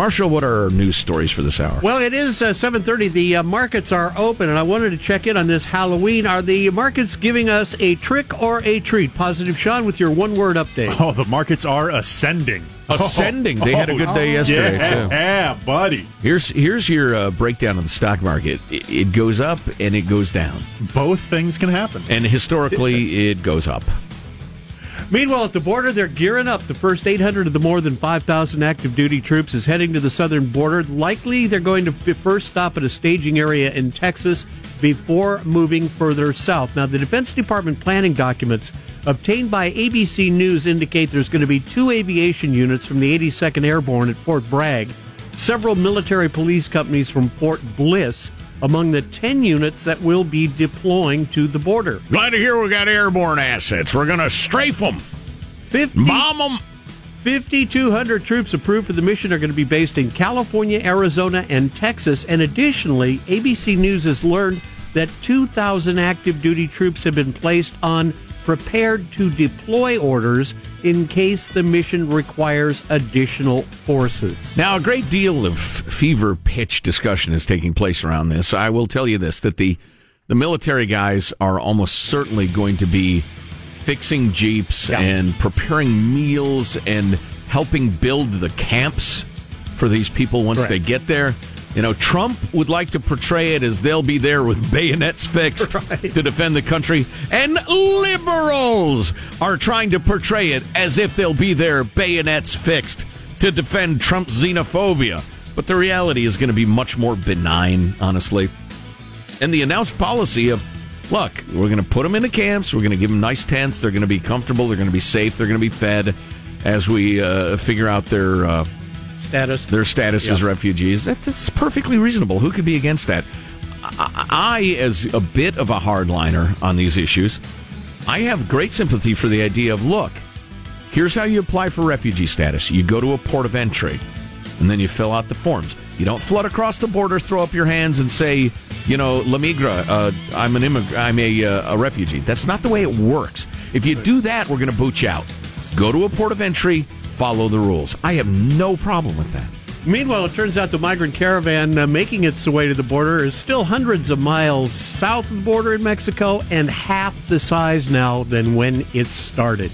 Marshall, 0.00 0.30
what 0.30 0.42
are 0.44 0.62
our 0.62 0.70
news 0.70 0.96
stories 0.96 1.30
for 1.30 1.42
this 1.42 1.60
hour? 1.60 1.78
Well, 1.82 2.00
it 2.00 2.14
is 2.14 2.40
uh, 2.40 2.52
7.30. 2.52 3.12
The 3.12 3.36
uh, 3.36 3.42
markets 3.42 3.92
are 3.92 4.14
open, 4.16 4.48
and 4.48 4.58
I 4.58 4.62
wanted 4.62 4.92
to 4.92 4.96
check 4.96 5.26
in 5.26 5.36
on 5.36 5.46
this 5.46 5.62
Halloween. 5.62 6.24
Are 6.24 6.40
the 6.40 6.70
markets 6.70 7.16
giving 7.16 7.50
us 7.50 7.78
a 7.80 7.96
trick 7.96 8.42
or 8.42 8.62
a 8.64 8.80
treat? 8.80 9.14
Positive 9.14 9.58
Sean 9.58 9.84
with 9.84 10.00
your 10.00 10.10
one-word 10.10 10.56
update. 10.56 10.98
Oh, 10.98 11.12
the 11.12 11.26
markets 11.26 11.66
are 11.66 11.90
ascending. 11.90 12.64
Ascending. 12.88 13.58
They 13.58 13.74
had 13.74 13.90
a 13.90 13.94
good 13.94 14.14
day 14.14 14.32
yesterday, 14.32 14.78
yeah, 14.78 15.06
too. 15.06 15.14
Yeah, 15.14 15.58
buddy. 15.66 16.08
Here's 16.22 16.48
here's 16.48 16.88
your 16.88 17.14
uh, 17.14 17.30
breakdown 17.30 17.76
of 17.76 17.84
the 17.84 17.90
stock 17.90 18.22
market. 18.22 18.58
It, 18.70 18.90
it 18.90 19.12
goes 19.12 19.38
up 19.38 19.60
and 19.78 19.94
it 19.94 20.08
goes 20.08 20.32
down. 20.32 20.60
Both 20.94 21.20
things 21.20 21.56
can 21.58 21.68
happen. 21.68 22.02
And 22.08 22.24
historically, 22.24 23.28
it 23.28 23.42
goes 23.42 23.68
up. 23.68 23.84
Meanwhile, 25.12 25.46
at 25.46 25.52
the 25.52 25.58
border, 25.58 25.90
they're 25.90 26.06
gearing 26.06 26.46
up. 26.46 26.62
The 26.62 26.74
first 26.74 27.04
800 27.04 27.48
of 27.48 27.52
the 27.52 27.58
more 27.58 27.80
than 27.80 27.96
5,000 27.96 28.62
active 28.62 28.94
duty 28.94 29.20
troops 29.20 29.54
is 29.54 29.66
heading 29.66 29.92
to 29.92 30.00
the 30.00 30.08
southern 30.08 30.46
border. 30.46 30.84
Likely, 30.84 31.48
they're 31.48 31.58
going 31.58 31.84
to 31.86 31.92
first 31.92 32.46
stop 32.46 32.76
at 32.76 32.84
a 32.84 32.88
staging 32.88 33.40
area 33.40 33.72
in 33.72 33.90
Texas 33.90 34.46
before 34.80 35.42
moving 35.42 35.88
further 35.88 36.32
south. 36.32 36.76
Now, 36.76 36.86
the 36.86 36.96
Defense 36.96 37.32
Department 37.32 37.80
planning 37.80 38.12
documents 38.12 38.72
obtained 39.04 39.50
by 39.50 39.72
ABC 39.72 40.30
News 40.30 40.66
indicate 40.66 41.10
there's 41.10 41.28
going 41.28 41.40
to 41.40 41.46
be 41.46 41.58
two 41.58 41.90
aviation 41.90 42.54
units 42.54 42.86
from 42.86 43.00
the 43.00 43.18
82nd 43.18 43.64
Airborne 43.64 44.10
at 44.10 44.16
Fort 44.16 44.48
Bragg, 44.48 44.92
several 45.32 45.74
military 45.74 46.28
police 46.28 46.68
companies 46.68 47.10
from 47.10 47.28
Fort 47.28 47.60
Bliss 47.76 48.30
among 48.62 48.90
the 48.90 49.02
10 49.02 49.42
units 49.42 49.84
that 49.84 50.00
will 50.02 50.24
be 50.24 50.46
deploying 50.46 51.26
to 51.28 51.46
the 51.46 51.58
border. 51.58 52.00
Glad 52.10 52.30
to 52.30 52.36
hear 52.36 52.60
we 52.60 52.68
got 52.68 52.88
airborne 52.88 53.38
assets. 53.38 53.94
We're 53.94 54.06
going 54.06 54.18
to 54.18 54.30
strafe 54.30 54.78
them. 54.78 54.98
50, 54.98 56.06
Bomb 56.06 56.38
them. 56.38 56.58
5,200 57.24 58.24
troops 58.24 58.54
approved 58.54 58.86
for 58.86 58.94
the 58.94 59.02
mission 59.02 59.30
are 59.32 59.38
going 59.38 59.50
to 59.50 59.56
be 59.56 59.64
based 59.64 59.98
in 59.98 60.10
California, 60.10 60.80
Arizona, 60.82 61.44
and 61.50 61.74
Texas. 61.76 62.24
And 62.24 62.40
additionally, 62.40 63.18
ABC 63.18 63.76
News 63.76 64.04
has 64.04 64.24
learned 64.24 64.62
that 64.94 65.12
2,000 65.20 65.98
active 65.98 66.40
duty 66.40 66.66
troops 66.66 67.04
have 67.04 67.14
been 67.14 67.32
placed 67.32 67.74
on 67.82 68.14
prepared 68.44 69.10
to 69.12 69.30
deploy 69.30 69.98
orders 69.98 70.54
in 70.82 71.06
case 71.06 71.48
the 71.48 71.62
mission 71.62 72.08
requires 72.10 72.82
additional 72.90 73.62
forces. 73.62 74.56
Now, 74.56 74.76
a 74.76 74.80
great 74.80 75.08
deal 75.10 75.46
of 75.46 75.58
fever 75.58 76.36
pitch 76.36 76.82
discussion 76.82 77.32
is 77.32 77.46
taking 77.46 77.74
place 77.74 78.02
around 78.04 78.28
this. 78.30 78.52
I 78.54 78.70
will 78.70 78.86
tell 78.86 79.06
you 79.06 79.18
this 79.18 79.40
that 79.40 79.56
the, 79.56 79.76
the 80.28 80.34
military 80.34 80.86
guys 80.86 81.32
are 81.40 81.60
almost 81.60 81.94
certainly 81.96 82.46
going 82.48 82.76
to 82.78 82.86
be 82.86 83.22
fixing 83.70 84.32
Jeeps 84.32 84.88
Yeah. 84.88 85.00
and 85.00 85.34
preparing 85.38 86.14
meals 86.14 86.76
and 86.86 87.14
helping 87.48 87.90
build 87.90 88.30
the 88.32 88.50
camps 88.50 89.24
for 89.76 89.88
these 89.88 90.08
people 90.08 90.44
once 90.44 90.66
Correct. 90.66 90.70
they 90.70 90.78
get 90.78 91.06
there. 91.06 91.34
You 91.74 91.82
know, 91.82 91.92
Trump 91.92 92.36
would 92.52 92.68
like 92.68 92.90
to 92.90 93.00
portray 93.00 93.54
it 93.54 93.62
as 93.62 93.80
they'll 93.80 94.02
be 94.02 94.18
there 94.18 94.42
with 94.42 94.72
bayonets 94.72 95.24
fixed 95.24 95.70
to 96.00 96.22
defend 96.22 96.56
the 96.56 96.62
country, 96.62 97.06
and 97.30 97.54
liberals 97.68 99.12
are 99.40 99.56
trying 99.56 99.90
to 99.90 100.00
portray 100.00 100.50
it 100.50 100.64
as 100.74 100.98
if 100.98 101.14
they'll 101.14 101.32
be 101.32 101.54
there 101.54 101.84
bayonets 101.84 102.56
fixed 102.56 103.06
to 103.38 103.52
defend 103.52 104.00
Trump's 104.00 104.42
xenophobia. 104.42 105.24
But 105.54 105.68
the 105.68 105.76
reality 105.76 106.24
is 106.24 106.36
going 106.36 106.48
to 106.48 106.54
be 106.54 106.66
much 106.66 106.98
more 106.98 107.14
benign, 107.14 107.94
honestly. 108.00 108.48
And 109.40 109.54
the 109.54 109.62
announced 109.62 109.96
policy 109.96 110.48
of, 110.50 110.62
look, 111.12 111.32
we're 111.52 111.68
going 111.68 111.76
to 111.76 111.82
put 111.82 112.02
them 112.02 112.16
into 112.16 112.28
camps, 112.28 112.74
we're 112.74 112.80
going 112.80 112.90
to 112.90 112.96
give 112.96 113.10
them 113.10 113.20
nice 113.20 113.44
tents, 113.44 113.80
they're 113.80 113.92
going 113.92 114.00
to 114.00 114.08
be 114.08 114.20
comfortable, 114.20 114.66
they're 114.66 114.76
going 114.76 114.88
to 114.88 114.92
be 114.92 115.00
safe, 115.00 115.38
they're 115.38 115.46
going 115.46 115.58
to 115.58 115.64
be 115.64 115.68
fed 115.68 116.14
as 116.64 116.88
we 116.88 117.22
uh, 117.22 117.56
figure 117.56 117.86
out 117.86 118.06
their. 118.06 118.44
Uh, 118.44 118.64
Status. 119.20 119.64
their 119.66 119.84
status 119.84 120.28
as 120.28 120.42
refugees. 120.42 121.04
That, 121.04 121.20
that's 121.22 121.50
perfectly 121.50 121.98
reasonable. 121.98 122.38
Who 122.38 122.50
could 122.50 122.64
be 122.64 122.76
against 122.76 123.06
that? 123.06 123.24
I, 123.82 124.26
I, 124.30 124.62
as 124.80 125.12
a 125.14 125.20
bit 125.20 125.56
of 125.56 125.70
a 125.70 125.78
hardliner 125.78 126.60
on 126.62 126.76
these 126.76 126.96
issues, 126.96 127.40
I 128.06 128.20
have 128.20 128.48
great 128.48 128.72
sympathy 128.72 129.14
for 129.14 129.28
the 129.28 129.42
idea 129.42 129.72
of 129.72 129.84
look, 129.84 130.12
here's 130.90 131.14
how 131.14 131.24
you 131.24 131.40
apply 131.40 131.68
for 131.70 131.82
refugee 131.82 132.26
status. 132.26 132.70
You 132.70 132.82
go 132.82 133.00
to 133.00 133.12
a 133.12 133.18
port 133.18 133.46
of 133.46 133.54
entry, 133.54 133.98
and 134.58 134.68
then 134.70 134.80
you 134.80 134.88
fill 134.88 135.12
out 135.12 135.28
the 135.28 135.34
forms. 135.34 135.76
You 135.98 136.06
don't 136.06 136.20
flood 136.20 136.46
across 136.46 136.78
the 136.78 136.86
border, 136.86 137.20
throw 137.20 137.42
up 137.42 137.52
your 137.52 137.66
hands, 137.66 137.98
and 137.98 138.10
say, 138.10 138.50
you 138.86 138.96
know, 138.96 139.18
La 139.20 139.38
Migra, 139.38 139.84
uh, 139.88 140.10
I'm 140.34 140.56
an 140.56 140.62
immig- 140.62 140.96
I'm 140.96 141.18
a, 141.18 141.44
uh, 141.44 141.74
a 141.74 141.78
refugee. 141.78 142.20
That's 142.20 142.46
not 142.46 142.62
the 142.62 142.70
way 142.70 142.82
it 142.82 142.90
works. 142.94 143.46
If 143.74 143.84
you 143.84 143.94
do 143.96 144.20
that, 144.22 144.48
we're 144.48 144.56
going 144.58 144.70
to 144.70 144.76
boot 144.76 145.02
you 145.02 145.10
out. 145.10 145.26
Go 145.76 145.92
to 145.92 146.04
a 146.04 146.08
port 146.08 146.32
of 146.32 146.40
entry, 146.40 146.86
follow 147.20 147.48
the 147.48 147.58
rules. 147.58 147.94
I 148.02 148.14
have 148.14 148.28
no 148.28 148.78
problem 148.78 149.14
with 149.18 149.30
that. 149.34 149.46
Meanwhile, 149.86 150.24
it 150.24 150.32
turns 150.32 150.56
out 150.56 150.70
the 150.70 150.78
migrant 150.78 151.12
caravan 151.12 151.76
uh, 151.76 151.86
making 151.86 152.24
its 152.24 152.48
way 152.48 152.66
to 152.66 152.72
the 152.72 152.82
border 152.82 153.22
is 153.22 153.34
still 153.34 153.62
hundreds 153.62 154.08
of 154.08 154.18
miles 154.18 154.72
south 154.72 155.30
of 155.30 155.36
the 155.36 155.42
border 155.42 155.74
in 155.74 155.82
Mexico 155.82 156.40
and 156.50 156.70
half 156.70 157.14
the 157.28 157.38
size 157.38 157.90
now 157.90 158.22
than 158.22 158.54
when 158.54 158.86
it 158.94 159.06
started. 159.06 159.70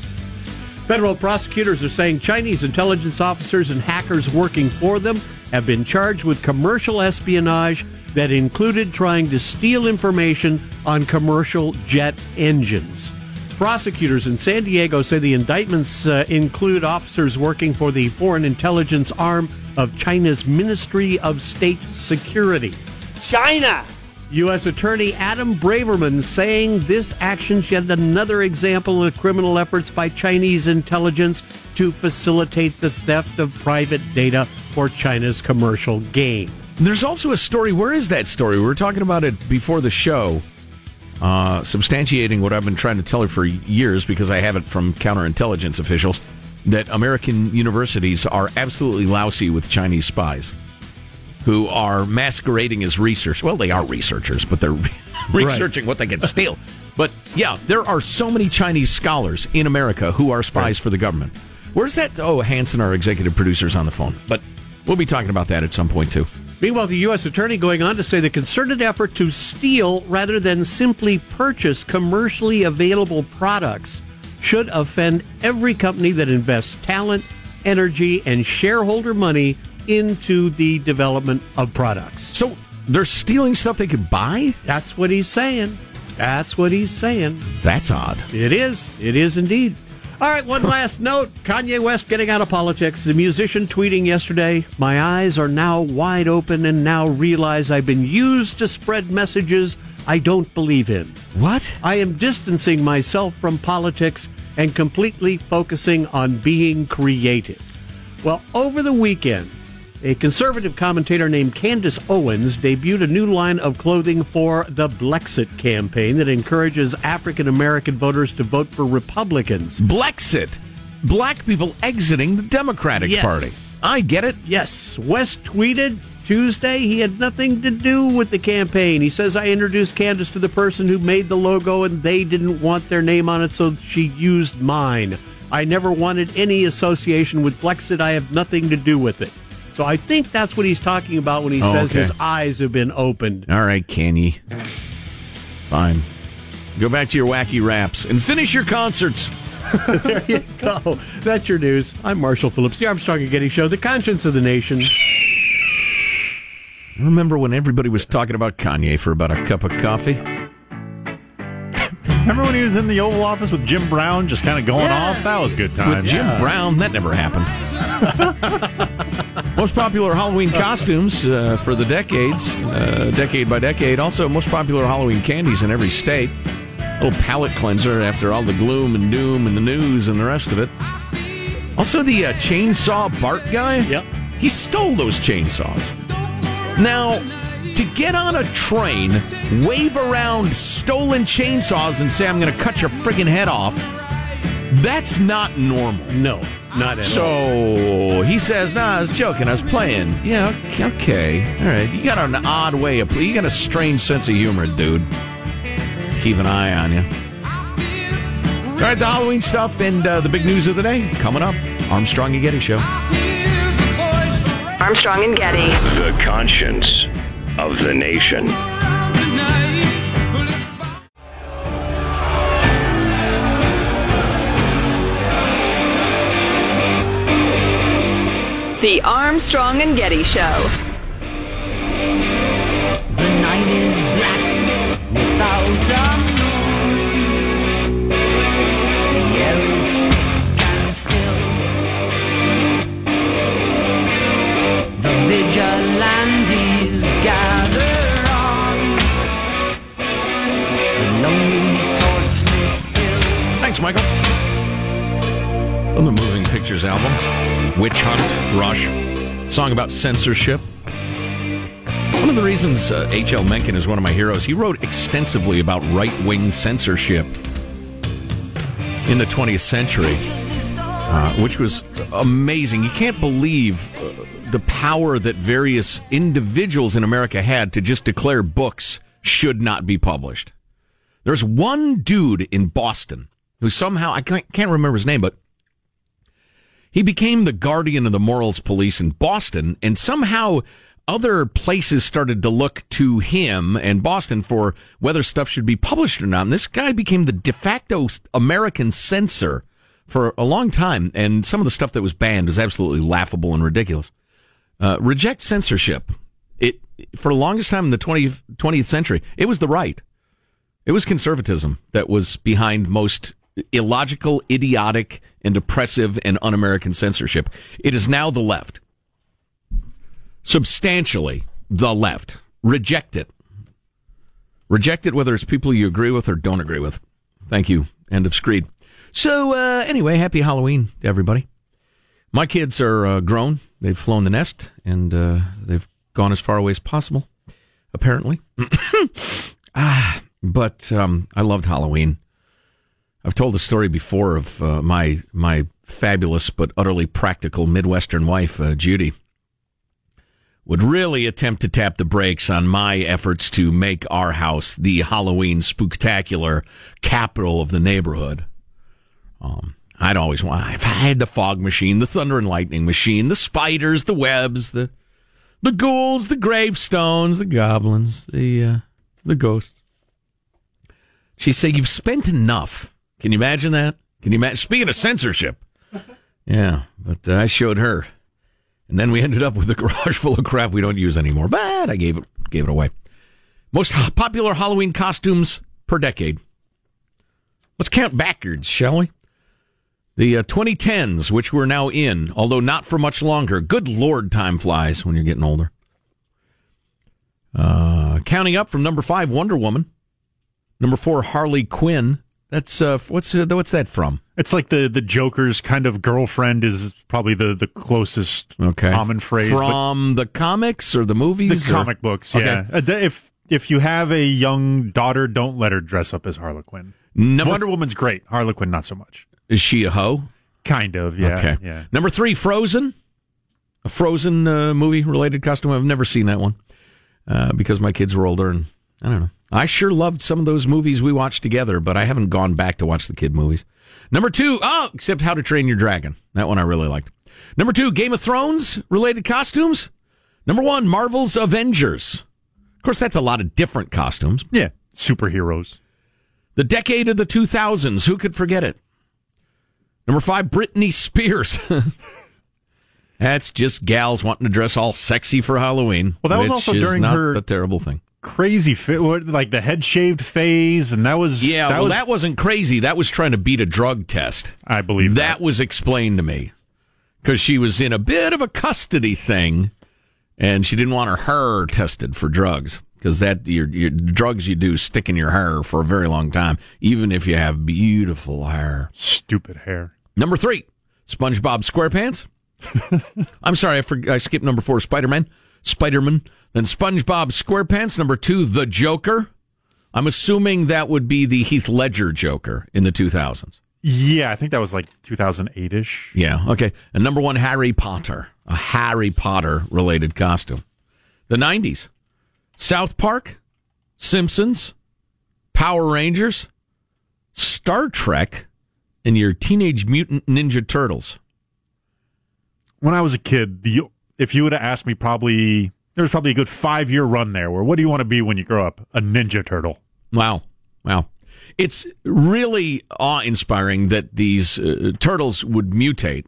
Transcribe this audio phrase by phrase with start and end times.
[0.89, 5.15] Federal prosecutors are saying Chinese intelligence officers and hackers working for them
[5.53, 12.21] have been charged with commercial espionage that included trying to steal information on commercial jet
[12.37, 13.13] engines.
[13.57, 19.11] Prosecutors in San Diego say the indictments uh, include officers working for the foreign intelligence
[19.13, 22.75] arm of China's Ministry of State Security.
[23.23, 23.83] China!
[24.31, 24.67] U.S.
[24.67, 31.43] Attorney Adam Braverman saying this action's yet another example of criminal efforts by Chinese intelligence
[31.77, 36.51] to facilitate the theft of private data for China's commercial gain.
[36.75, 37.73] There's also a story.
[37.73, 38.59] Where is that story?
[38.59, 40.43] We were talking about it before the show,
[41.21, 44.65] uh, substantiating what I've been trying to tell her for years because I have it
[44.65, 46.21] from counterintelligence officials
[46.67, 50.55] that American universities are absolutely lousy with Chinese spies
[51.45, 53.43] who are masquerading as research.
[53.43, 54.77] Well, they are researchers, but they're
[55.33, 56.59] researching what they can steal.
[56.97, 60.99] But yeah, there are so many Chinese scholars in America who are spies for the
[60.99, 61.37] government.
[61.73, 62.19] Where's that?
[62.19, 64.17] Oh, Hanson, our executive producer's on the phone.
[64.27, 64.41] But
[64.87, 66.27] we'll be talking about that at some point too.
[66.61, 67.27] Meanwhile, the U.S.
[67.27, 72.63] Attorney going on to say the concerted effort to steal rather than simply purchase commercially
[72.63, 74.01] available products
[74.41, 77.25] should offend every company that invests talent,
[77.65, 79.57] energy, and shareholder money
[79.89, 82.23] into the development of products.
[82.23, 82.57] So
[82.89, 84.55] they're stealing stuff they could buy?
[84.65, 85.77] That's what he's saying.
[86.17, 87.43] That's what he's saying.
[87.63, 88.19] That's odd.
[88.33, 88.89] It is.
[89.03, 89.77] It is indeed.
[90.19, 91.29] All right, one last note.
[91.45, 93.05] Kanye West getting out of politics.
[93.05, 98.07] The musician tweeting yesterday, My eyes are now wide open and now realize I've been
[98.07, 99.77] used to spread messages
[100.07, 101.13] I don't believe in.
[101.35, 101.71] What?
[101.83, 107.61] I am distancing myself from politics and completely focusing on being creative.
[108.25, 109.51] Well, over the weekend,
[110.03, 115.59] a conservative commentator named Candace Owens debuted a new line of clothing for the Blexit
[115.59, 119.81] campaign that encourages African American voters to vote for Republicans.
[119.81, 120.59] Blexit.
[121.05, 123.23] Black people exiting the Democratic Yes.
[123.23, 123.49] Party.
[123.83, 124.35] I get it.
[124.45, 129.01] Yes, West tweeted Tuesday he had nothing to do with the campaign.
[129.01, 132.61] He says, I introduced Candace to the person who made the logo and they didn't
[132.61, 135.17] want their name on it, so she used mine.
[135.53, 138.01] I never wanted any association with Blexit.
[138.01, 139.31] I have nothing to do with it.
[139.77, 141.99] So I think that's what he's talking about when he Oh, says okay.
[141.99, 143.45] his eyes have been opened.
[143.51, 144.37] All right, Kanye.
[145.67, 146.01] Fine.
[146.81, 149.29] Go back to your wacky raps and finish your concerts.
[150.03, 150.99] there you go.
[151.21, 151.95] That's your news.
[152.05, 154.81] I'm Marshall Phillips, the Armstrong and Getty Show, the conscience of the nation.
[156.99, 160.15] I remember when everybody was talking about Kanye for about a cup of coffee.
[162.21, 164.87] Remember when he was in the Oval Office with Jim Brown, just kind of going
[164.87, 165.11] Yeah.
[165.11, 165.23] off?
[165.23, 166.11] That was good times.
[166.11, 166.31] With times.
[166.31, 167.45] Jim Brown, that never happened.
[169.57, 173.99] most popular Halloween costumes uh, for the decades, uh, decade by decade.
[173.99, 176.31] Also, most popular Halloween candies in every state.
[176.79, 180.25] A little palate cleanser after all the gloom and doom and the news and the
[180.25, 180.69] rest of it.
[181.79, 183.79] Also, the uh, chainsaw Bart guy.
[183.79, 184.05] Yep.
[184.39, 185.97] He stole those chainsaws.
[186.79, 187.19] Now,
[187.75, 189.13] to get on a train,
[189.65, 193.75] wave around stolen chainsaws and say, I'm going to cut your friggin' head off,
[194.83, 196.05] that's not normal.
[196.13, 196.43] No,
[196.77, 198.23] not at so, all.
[198.23, 199.49] he says, nah, I was joking.
[199.49, 200.19] I was playing.
[200.25, 201.59] Yeah, okay, okay.
[201.61, 201.91] All right.
[201.91, 203.29] You got an odd way of playing.
[203.29, 205.03] You got a strange sense of humor, dude.
[206.23, 207.05] Keep an eye on you.
[208.77, 211.55] All right, the Halloween stuff and uh, the big news of the day coming up.
[211.91, 212.79] Armstrong and Getty Show.
[214.81, 215.69] Armstrong and Getty.
[215.99, 216.87] The conscience
[217.59, 218.76] of the nation.
[228.87, 230.63] The Armstrong and Getty Show.
[233.17, 234.43] The night is black
[235.11, 236.07] without a
[236.39, 238.09] moon.
[239.11, 241.39] The air is thick and still.
[245.03, 247.99] The vigilantes gather
[248.31, 248.77] on
[250.79, 251.67] the lonely
[251.99, 253.21] torch-lit hill.
[253.59, 254.07] Thanks, Michael.
[255.93, 256.26] From the Moving
[256.85, 258.87] Album, Witch Hunt Rush,
[259.53, 260.61] song about censorship.
[262.21, 263.45] One of the reasons uh, H.L.
[263.45, 267.27] Mencken is one of my heroes, he wrote extensively about right wing censorship
[269.09, 270.17] in the 20th century,
[270.77, 272.83] uh, which was amazing.
[272.83, 278.43] You can't believe uh, the power that various individuals in America had to just declare
[278.43, 280.53] books should not be published.
[281.25, 283.29] There's one dude in Boston
[283.61, 285.37] who somehow, I can't remember his name, but
[286.97, 290.61] he became the guardian of the morals police in Boston, and somehow
[291.07, 296.23] other places started to look to him and Boston for whether stuff should be published
[296.23, 296.47] or not.
[296.47, 299.63] And this guy became the de facto American censor
[300.07, 303.53] for a long time, and some of the stuff that was banned is absolutely laughable
[303.53, 304.11] and ridiculous.
[304.81, 306.11] Uh, reject censorship.
[306.59, 306.81] It
[307.15, 310.01] for the longest time in the 20th, 20th century, it was the right.
[310.87, 313.35] It was conservatism that was behind most
[313.73, 317.51] illogical, idiotic, and oppressive and un-American censorship.
[317.81, 318.81] It is now the left.
[320.43, 322.39] Substantially the left.
[322.63, 323.31] Reject it.
[324.69, 326.99] Reject it whether it's people you agree with or don't agree with.
[327.49, 327.87] Thank you.
[328.11, 328.67] End of screed.
[329.13, 331.49] So, uh, anyway, happy Halloween to everybody.
[332.33, 333.61] My kids are uh, grown.
[333.81, 337.29] They've flown the nest and uh, they've gone as far away as possible,
[337.95, 338.41] apparently.
[339.75, 342.19] ah, but um, I loved Halloween.
[343.27, 348.61] I've told the story before of uh, my my fabulous but utterly practical Midwestern wife,
[348.61, 349.15] uh, Judy,
[350.65, 355.03] would really attempt to tap the brakes on my efforts to make our house the
[355.03, 356.65] Halloween spooktacular
[357.03, 358.45] capital of the neighborhood.
[359.41, 360.73] Um, I'd always want.
[360.73, 364.71] If I had the fog machine, the thunder and lightning machine, the spiders, the webs,
[364.71, 364.89] the
[365.63, 368.77] the ghouls, the gravestones, the goblins, the uh,
[369.25, 369.81] the ghosts.
[371.37, 373.97] She said, "You've spent enough." Can you imagine that?
[374.23, 374.57] Can you imagine?
[374.57, 375.65] Speaking of censorship,
[376.45, 376.83] yeah.
[376.99, 378.07] But uh, I showed her,
[378.89, 381.49] and then we ended up with a garage full of crap we don't use anymore.
[381.49, 382.91] But I gave it gave it away.
[383.73, 386.41] Most popular Halloween costumes per decade.
[387.79, 389.11] Let's count backwards, shall we?
[390.17, 393.61] The uh, 2010s, which we're now in, although not for much longer.
[393.61, 395.71] Good Lord, time flies when you're getting older.
[397.55, 399.91] Uh, counting up from number five, Wonder Woman.
[400.81, 402.23] Number four, Harley Quinn.
[402.51, 404.21] That's uh, what's uh, what's that from?
[404.37, 409.19] It's like the the Joker's kind of girlfriend is probably the the closest Okay, common
[409.19, 412.35] phrase from the comics or the movies, the or- comic books.
[412.35, 416.25] Yeah, Uh, th- if if you have a young daughter, don't let her dress up
[416.27, 416.95] as Harley Quinn.
[417.15, 418.23] Number Wonder Woman's great.
[418.27, 419.27] Harley Quinn not so much.
[419.49, 420.25] Is she a hoe?
[420.65, 421.19] Kind of.
[421.19, 421.39] Yeah.
[421.39, 421.57] okay.
[421.63, 421.85] Yeah.
[421.93, 422.95] Number three, Frozen.
[423.85, 425.71] A Frozen uh, movie related costume.
[425.73, 426.57] I've never seen that one
[427.29, 428.67] uh, because my kids were older, and
[429.01, 429.31] I don't know.
[429.53, 432.79] I sure loved some of those movies we watched together, but I haven't gone back
[432.79, 433.65] to watch the kid movies.
[434.11, 436.17] Number two, oh, except How to Train Your Dragon.
[436.35, 437.11] That one I really liked.
[437.57, 439.91] Number two, Game of Thrones related costumes.
[440.47, 442.25] Number one, Marvel's Avengers.
[442.77, 444.45] Of course, that's a lot of different costumes.
[444.51, 445.79] Yeah, superheroes.
[446.55, 448.07] The decade of the 2000s.
[448.07, 448.77] Who could forget it?
[450.07, 451.59] Number five, Britney Spears.
[453.19, 456.17] That's just gals wanting to dress all sexy for Halloween.
[456.23, 458.01] Well, that was also during not her- a terrible thing.
[458.27, 462.09] Crazy fit, like the head shaved phase, and that was Yeah, That well, was, that
[462.09, 462.81] wasn't crazy.
[462.81, 464.53] That was trying to beat a drug test.
[464.67, 466.53] I believe that, was explained to me
[467.23, 469.71] because she was in a bit of a custody thing,
[470.37, 474.57] and she didn't want her hair tested for drugs because that your your drugs you
[474.57, 478.47] do stick in your hair for a very long time, even if you have beautiful
[478.47, 478.91] hair.
[478.93, 479.93] stupid hair.
[480.17, 480.67] Number three,
[481.07, 482.27] SpongeBob SquarePants.
[483.43, 485.29] I'm sorry, I, forg I skipped number four, Spider Man.
[485.67, 486.23] Spider Man.
[486.53, 487.99] Then SpongeBob SquarePants.
[487.99, 489.29] Number two, The Joker.
[489.93, 493.61] I'm assuming that would be the Heath Ledger Joker in the 2000s.
[493.83, 496.13] Yeah, I think that was like 2008 ish.
[496.15, 496.73] Yeah, okay.
[496.93, 498.29] And number one, Harry Potter.
[498.47, 500.65] A Harry Potter related costume.
[501.29, 501.89] The 90s,
[502.57, 503.41] South Park,
[503.97, 504.75] Simpsons,
[505.53, 506.47] Power Rangers,
[507.33, 508.47] Star Trek,
[509.05, 511.19] and your Teenage Mutant Ninja Turtles.
[512.79, 513.83] When I was a kid, the
[514.19, 517.33] if you would have asked me, probably there was probably a good five year run
[517.33, 517.51] there.
[517.51, 518.87] Where what do you want to be when you grow up?
[518.95, 519.79] A Ninja Turtle.
[520.13, 520.43] Wow.
[520.85, 521.07] Wow.
[521.59, 526.27] It's really awe inspiring that these uh, turtles would mutate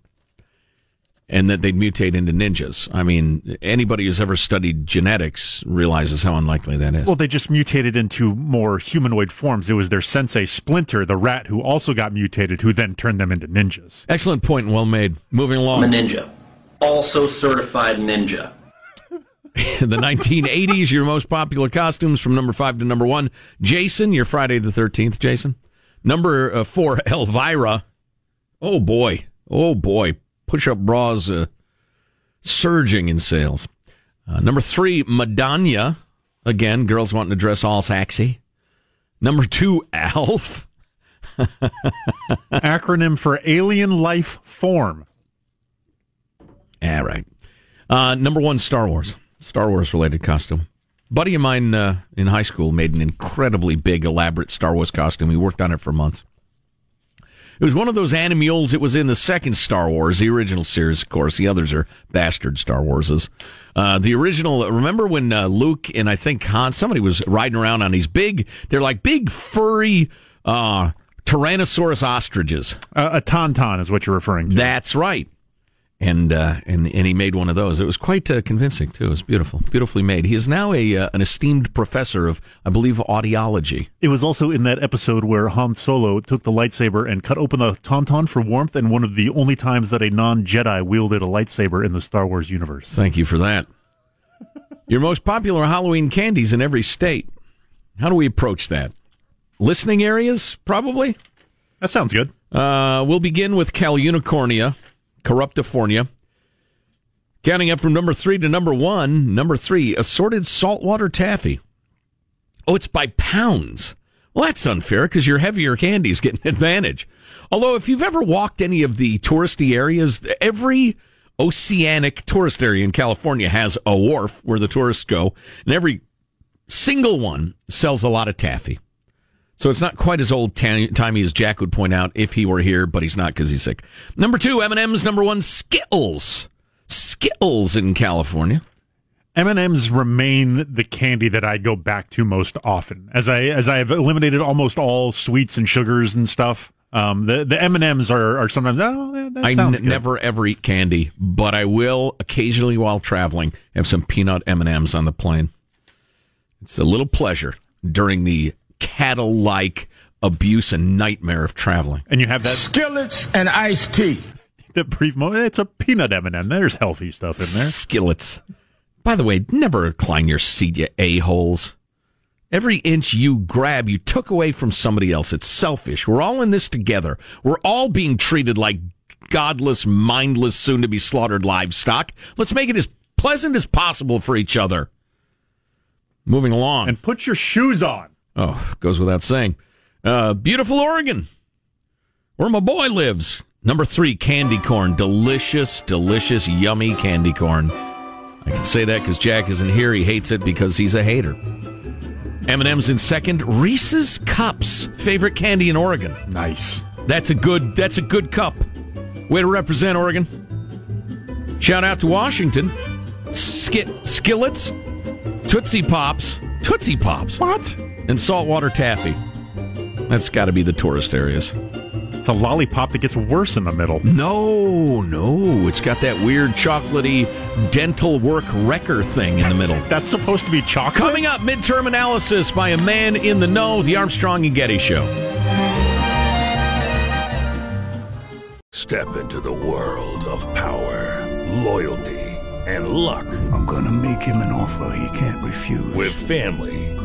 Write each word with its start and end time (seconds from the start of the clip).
and 1.29 1.51
that 1.51 1.61
they'd 1.61 1.77
mutate 1.77 2.15
into 2.15 2.33
ninjas. 2.33 2.89
I 2.93 3.03
mean, 3.03 3.57
anybody 3.61 4.07
who's 4.07 4.21
ever 4.21 4.37
studied 4.37 4.87
genetics 4.87 5.63
realizes 5.67 6.23
how 6.23 6.35
unlikely 6.37 6.79
that 6.79 6.95
is. 6.95 7.07
Well, 7.07 7.17
they 7.17 7.29
just 7.29 7.51
mutated 7.51 7.97
into 7.97 8.35
more 8.35 8.79
humanoid 8.79 9.31
forms. 9.31 9.69
It 9.69 9.75
was 9.75 9.91
their 9.91 10.01
sensei 10.01 10.47
Splinter, 10.47 11.05
the 11.05 11.17
rat, 11.19 11.49
who 11.49 11.61
also 11.61 11.93
got 11.93 12.15
mutated, 12.15 12.63
who 12.63 12.73
then 12.73 12.95
turned 12.95 13.21
them 13.21 13.31
into 13.31 13.47
ninjas. 13.47 14.07
Excellent 14.09 14.43
point 14.43 14.67
and 14.67 14.75
well 14.75 14.87
made. 14.87 15.17
Moving 15.31 15.59
along. 15.59 15.85
I'm 15.85 15.93
a 15.93 15.97
ninja. 15.97 16.31
Also 16.81 17.27
certified 17.27 17.97
ninja. 17.97 18.53
the 19.81 19.97
1980s, 19.97 20.91
your 20.91 21.05
most 21.05 21.29
popular 21.29 21.69
costumes 21.69 22.21
from 22.21 22.35
number 22.35 22.53
five 22.53 22.79
to 22.79 22.85
number 22.85 23.07
one. 23.07 23.31
Jason, 23.61 24.13
your 24.13 24.25
Friday 24.25 24.59
the 24.59 24.71
13th, 24.71 25.19
Jason. 25.19 25.57
Number 26.05 26.55
uh, 26.55 26.65
four, 26.65 27.01
Elvira. 27.07 27.85
Oh 28.63 28.79
boy. 28.79 29.27
Oh 29.51 29.75
boy. 29.75 30.17
Push 30.47 30.69
up 30.69 30.79
bras 30.79 31.29
uh, 31.29 31.47
surging 32.41 33.09
in 33.09 33.19
sales. 33.19 33.67
Uh, 34.27 34.41
number 34.41 34.61
three, 34.61 35.03
Madonna. 35.07 35.99
Again, 36.45 36.87
girls 36.87 37.13
wanting 37.13 37.31
to 37.31 37.37
dress 37.37 37.65
all 37.65 37.83
sexy. 37.83 38.41
Number 39.21 39.45
two, 39.45 39.87
Alf. 39.93 40.69
Acronym 42.53 43.19
for 43.19 43.41
Alien 43.45 43.97
Life 43.97 44.39
Form. 44.43 45.05
All 46.83 47.05
right. 47.05 47.27
Uh, 47.91 48.15
number 48.15 48.41
one, 48.41 48.59
Star 48.59 48.87
Wars. 48.87 49.17
Star 49.41 49.69
Wars 49.69 49.95
related 49.95 50.23
costume. 50.23 50.69
Buddy 51.11 51.35
of 51.35 51.41
mine 51.41 51.75
uh, 51.75 52.01
in 52.17 52.27
high 52.27 52.43
school 52.43 52.71
made 52.71 52.95
an 52.95 53.01
incredibly 53.01 53.77
big, 53.77 54.05
elaborate 54.05 54.51
Star 54.51 54.75
Wars 54.75 54.91
costume. 54.91 55.31
He 55.31 55.37
worked 55.37 55.61
on 55.61 55.73
it 55.73 55.81
for 55.81 55.93
months. 55.93 56.23
It 57.61 57.65
was 57.65 57.75
one 57.75 57.89
of 57.89 57.97
those 57.97 58.13
animules. 58.13 58.73
It 58.73 58.81
was 58.81 58.95
in 58.95 59.09
the 59.09 59.17
second 59.17 59.55
Star 59.55 59.91
Wars, 59.91 60.19
the 60.19 60.29
original 60.29 60.63
series, 60.63 61.03
of 61.03 61.09
course. 61.09 61.39
The 61.39 61.49
others 61.49 61.73
are 61.73 61.89
bastard 62.13 62.59
Star 62.59 62.83
Warses. 62.83 63.29
Uh, 63.75 63.99
the 63.99 64.15
original, 64.15 64.71
remember 64.71 65.09
when 65.09 65.33
uh, 65.33 65.47
Luke 65.47 65.89
and 65.95 66.09
I 66.09 66.15
think 66.15 66.45
Han, 66.45 66.73
somebody 66.73 67.01
was 67.01 67.27
riding 67.27 67.57
around 67.57 67.83
on 67.83 67.91
these 67.91 68.07
big, 68.07 68.47
they're 68.69 68.81
like 68.81 69.03
big, 69.03 69.29
furry 69.31 70.09
uh, 70.45 70.93
Tyrannosaurus 71.25 72.03
ostriches. 72.03 72.77
Uh, 72.95 73.11
a 73.15 73.21
tauntaun 73.21 73.81
is 73.81 73.91
what 73.91 74.07
you're 74.07 74.15
referring 74.15 74.51
to. 74.51 74.57
That's 74.57 74.95
right. 74.95 75.29
And, 76.01 76.33
uh, 76.33 76.61
and 76.65 76.87
and 76.87 77.07
he 77.09 77.13
made 77.13 77.35
one 77.35 77.49
of 77.49 77.57
those. 77.57 77.81
It 77.81 77.85
was 77.85 77.97
quite 77.97 78.31
uh, 78.31 78.41
convincing 78.43 78.91
too. 78.91 79.07
It 79.07 79.11
was 79.11 79.23
beautiful, 79.23 79.63
beautifully 79.69 80.05
made. 80.05 80.27
He 80.27 80.37
is 80.37 80.47
now 80.47 80.73
a 80.73 80.97
uh, 80.97 81.11
an 81.13 81.21
esteemed 81.21 81.75
professor 81.75 82.29
of, 82.29 82.41
I 82.65 82.71
believe, 82.71 82.99
audiology. 83.09 83.89
It 84.01 84.07
was 84.07 84.23
also 84.23 84.53
in 84.53 84.63
that 84.63 84.81
episode 84.81 85.25
where 85.25 85.49
Han 85.49 85.75
Solo 85.75 86.21
took 86.21 86.45
the 86.45 86.53
lightsaber 86.53 87.11
and 87.11 87.25
cut 87.25 87.37
open 87.37 87.59
the 87.59 87.73
tauntaun 87.73 88.29
for 88.29 88.41
warmth, 88.41 88.77
and 88.77 88.93
one 88.93 89.03
of 89.03 89.17
the 89.17 89.29
only 89.31 89.57
times 89.57 89.91
that 89.91 90.01
a 90.01 90.09
non 90.09 90.45
Jedi 90.45 90.87
wielded 90.87 91.21
a 91.21 91.27
lightsaber 91.27 91.85
in 91.85 91.93
the 91.95 92.01
Star 92.01 92.25
Wars 92.25 92.49
universe. 92.49 92.89
Thank 92.91 93.17
you 93.17 93.25
for 93.25 93.39
that. 93.39 93.67
Your 94.87 95.01
most 95.01 95.25
popular 95.25 95.65
Halloween 95.65 96.11
candies 96.11 96.53
in 96.53 96.63
every 96.63 96.83
state. 96.83 97.29
How 97.99 98.09
do 98.09 98.15
we 98.15 98.27
approach 98.27 98.69
that? 98.69 98.93
Listening 99.59 100.05
areas, 100.05 100.57
probably. 100.65 101.17
That 101.81 101.91
sounds 101.91 102.13
good. 102.13 102.33
Uh, 102.53 103.05
we'll 103.07 103.21
begin 103.21 103.57
with 103.57 103.73
Cal 103.73 103.95
Unicornia, 103.97 104.77
Corruptifornia. 105.23 106.09
Counting 107.43 107.71
up 107.71 107.81
from 107.81 107.93
number 107.93 108.15
three 108.15 108.39
to 108.39 108.49
number 108.49 108.75
one. 108.75 109.35
Number 109.35 109.57
three, 109.57 109.95
assorted 109.97 110.47
saltwater 110.47 111.09
taffy. 111.09 111.61
Oh, 112.67 112.75
it's 112.75 112.87
by 112.87 113.09
pounds. 113.17 113.95
Well, 114.35 114.45
that's 114.45 114.67
unfair 114.67 115.05
because 115.05 115.27
your 115.27 115.39
heavier 115.39 115.77
candies 115.77 116.21
get 116.21 116.35
an 116.35 116.41
advantage. 116.49 117.09
Although, 117.51 117.77
if 117.77 117.89
you've 117.89 118.03
ever 118.03 118.23
walked 118.23 118.61
any 118.61 118.83
of 118.83 118.97
the 118.97 119.19
touristy 119.21 119.75
areas, 119.75 120.21
every 120.41 120.97
oceanic 121.41 122.25
tourist 122.25 122.63
area 122.63 122.85
in 122.85 122.93
California 122.93 123.49
has 123.49 123.79
a 123.87 123.97
wharf 123.97 124.45
where 124.45 124.59
the 124.59 124.69
tourists 124.69 125.05
go, 125.05 125.35
and 125.65 125.75
every 125.75 126.03
single 126.69 127.19
one 127.19 127.55
sells 127.71 128.03
a 128.03 128.09
lot 128.09 128.29
of 128.29 128.37
taffy. 128.37 128.79
So 129.59 129.71
it's 129.71 129.81
not 129.81 129.97
quite 129.97 130.21
as 130.21 130.31
old 130.31 130.55
timey 130.55 131.21
as 131.21 131.33
Jack 131.33 131.61
would 131.61 131.73
point 131.73 131.93
out 131.93 132.13
if 132.15 132.35
he 132.35 132.47
were 132.47 132.61
here, 132.61 132.87
but 132.87 133.03
he's 133.03 133.17
not 133.17 133.35
because 133.35 133.51
he's 133.51 133.63
sick. 133.63 133.83
Number 134.17 134.39
two, 134.39 134.63
M&M's. 134.63 135.05
Number 135.05 135.25
one, 135.25 135.43
Skittles. 135.43 136.49
Skittles 136.87 137.75
in 137.75 137.93
California. 137.93 138.63
M&Ms 139.35 139.91
remain 139.91 140.65
the 140.73 140.85
candy 140.85 141.29
that 141.29 141.45
I 141.45 141.59
go 141.59 141.75
back 141.75 142.09
to 142.11 142.25
most 142.25 142.57
often. 142.63 143.11
As 143.13 143.29
I 143.29 143.45
as 143.45 143.69
I 143.69 143.79
have 143.79 143.91
eliminated 143.91 144.41
almost 144.41 144.79
all 144.79 145.13
sweets 145.13 145.59
and 145.59 145.69
sugars 145.69 146.15
and 146.15 146.29
stuff. 146.29 146.73
Um, 146.93 147.27
the 147.27 147.45
the 147.45 147.63
M&Ms 147.63 148.11
are, 148.11 148.39
are 148.39 148.49
sometimes 148.49 148.81
oh, 148.81 149.31
I 149.37 149.53
n- 149.53 149.77
never 149.83 150.19
ever 150.19 150.47
eat 150.47 150.63
candy, 150.63 151.11
but 151.19 151.55
I 151.55 151.67
will 151.67 152.17
occasionally 152.19 152.79
while 152.79 152.99
traveling 152.99 153.53
have 153.75 153.87
some 153.87 154.05
peanut 154.05 154.43
M&Ms 154.47 154.95
on 154.95 155.05
the 155.05 155.13
plane. 155.13 155.51
It's 156.63 156.79
a 156.79 156.85
little 156.85 157.07
pleasure 157.07 157.55
during 157.89 158.25
the 158.25 158.55
cattle-like 158.79 159.89
abuse 160.23 160.73
and 160.73 160.97
nightmare 160.97 161.45
of 161.45 161.55
traveling. 161.55 162.03
And 162.09 162.21
you 162.21 162.27
have 162.27 162.43
that 162.43 162.51
skillets 162.51 163.33
and 163.35 163.49
iced 163.49 163.95
tea. 163.95 164.19
The 164.75 164.85
brief 164.85 165.17
moment. 165.17 165.45
It's 165.45 165.59
a 165.59 165.65
peanut 165.65 166.13
M&M. 166.13 166.49
There's 166.51 166.77
healthy 166.77 167.11
stuff 167.11 167.39
in 167.39 167.47
there. 167.59 167.65
Skillets. 167.65 168.43
By 169.03 169.17
the 169.17 169.25
way, 169.25 169.45
never 169.51 169.81
recline 169.81 170.29
your 170.29 170.39
seat, 170.39 170.77
you 170.77 170.87
a-holes. 170.99 171.75
Every 172.53 172.77
inch 172.77 173.13
you 173.13 173.41
grab, 173.41 173.89
you 173.89 173.99
took 173.99 174.31
away 174.31 174.53
from 174.53 174.71
somebody 174.71 175.11
else. 175.11 175.33
It's 175.33 175.47
selfish. 175.47 176.07
We're 176.07 176.23
all 176.23 176.43
in 176.43 176.51
this 176.51 176.69
together. 176.69 177.19
We're 177.43 177.59
all 177.65 177.89
being 177.89 178.17
treated 178.17 178.57
like 178.57 178.79
godless, 179.31 179.85
mindless, 179.85 180.55
soon 180.55 180.83
to 180.83 180.89
be 180.89 180.99
slaughtered 180.99 181.45
livestock. 181.45 182.13
Let's 182.37 182.55
make 182.55 182.69
it 182.69 182.77
as 182.77 182.89
pleasant 183.17 183.57
as 183.57 183.67
possible 183.67 184.21
for 184.21 184.37
each 184.37 184.57
other. 184.57 184.91
Moving 186.25 186.53
along. 186.53 186.89
And 186.89 187.01
put 187.01 187.27
your 187.27 187.35
shoes 187.35 187.83
on. 187.83 188.11
Oh, 188.39 188.75
goes 188.79 189.01
without 189.01 189.25
saying. 189.25 189.57
Uh, 190.05 190.33
beautiful 190.33 190.79
Oregon, 190.79 191.27
where 192.37 192.49
my 192.49 192.61
boy 192.61 192.87
lives. 192.87 193.43
Number 193.65 193.85
three, 193.85 194.15
candy 194.15 194.59
corn. 194.59 194.95
Delicious, 194.95 195.83
delicious, 195.83 196.47
yummy 196.47 196.95
candy 196.95 197.33
corn. 197.33 197.71
I 197.73 198.51
can 198.51 198.63
say 198.63 198.85
that 198.85 199.01
because 199.01 199.19
Jack 199.19 199.51
isn't 199.51 199.69
here. 199.69 199.93
He 199.93 200.05
hates 200.05 200.31
it 200.31 200.45
because 200.45 200.77
he's 200.77 200.95
a 200.95 201.03
hater. 201.03 201.33
M&M's 202.47 202.89
in 202.89 202.97
second. 202.97 203.43
Reese's 203.43 204.19
Cups, 204.19 204.87
favorite 204.97 205.35
candy 205.35 205.69
in 205.69 205.77
Oregon. 205.77 206.15
Nice. 206.29 206.85
That's 207.09 207.31
a 207.31 207.35
good. 207.35 207.75
That's 207.75 207.99
a 207.99 208.03
good 208.03 208.31
cup. 208.31 208.55
Way 209.29 209.41
to 209.41 209.47
represent 209.49 209.99
Oregon. 209.99 211.59
Shout 211.61 211.83
out 211.83 211.99
to 212.01 212.07
Washington. 212.07 212.71
Skit 213.33 214.07
skillets, 214.07 214.73
Tootsie 215.49 215.83
Pops, 215.83 216.41
Tootsie 216.63 216.97
Pops. 216.97 217.41
What? 217.41 217.77
And 218.09 218.19
saltwater 218.19 218.71
taffy. 218.71 219.15
That's 220.09 220.29
got 220.29 220.47
to 220.47 220.53
be 220.53 220.63
the 220.63 220.73
tourist 220.73 221.15
areas. 221.15 221.55
It's 222.19 222.27
a 222.27 222.33
lollipop 222.33 222.91
that 222.93 222.99
gets 222.99 223.17
worse 223.17 223.57
in 223.57 223.63
the 223.63 223.73
middle. 223.73 224.05
No, 224.05 225.03
no. 225.03 225.69
It's 225.69 225.81
got 225.81 226.01
that 226.01 226.17
weird 226.25 226.51
chocolatey 226.51 227.27
dental 227.71 228.19
work 228.19 228.45
wrecker 228.53 229.05
thing 229.05 229.39
in 229.39 229.49
the 229.49 229.55
middle. 229.55 229.79
That's 229.89 230.09
supposed 230.09 230.45
to 230.47 230.51
be 230.51 230.63
chocolate? 230.63 230.97
Coming 230.97 231.27
up, 231.27 231.43
midterm 231.43 231.87
analysis 231.87 232.51
by 232.51 232.71
a 232.71 232.77
man 232.77 233.15
in 233.15 233.39
the 233.39 233.47
know, 233.47 233.83
the 233.83 233.95
Armstrong 233.95 234.45
and 234.47 234.55
Getty 234.55 234.79
Show. 234.79 235.07
Step 238.73 239.17
into 239.17 239.39
the 239.41 239.53
world 239.53 240.25
of 240.25 240.43
power, 240.55 241.27
loyalty, 241.63 242.19
and 242.67 242.89
luck. 242.89 243.27
I'm 243.53 243.65
gonna 243.67 243.93
make 243.93 244.23
him 244.23 244.39
an 244.39 244.51
offer 244.51 244.97
he 244.97 245.19
can't 245.19 245.45
refuse. 245.45 245.95
With 245.95 246.13
family, 246.13 246.98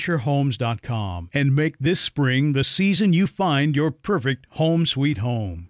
FisherHomes.com 0.00 1.28
and 1.34 1.54
make 1.54 1.78
this 1.78 2.00
spring 2.00 2.52
the 2.52 2.64
season 2.64 3.12
you 3.12 3.26
find 3.26 3.76
your 3.76 3.90
perfect 3.90 4.46
home 4.50 4.86
sweet 4.86 5.18
home. 5.18 5.69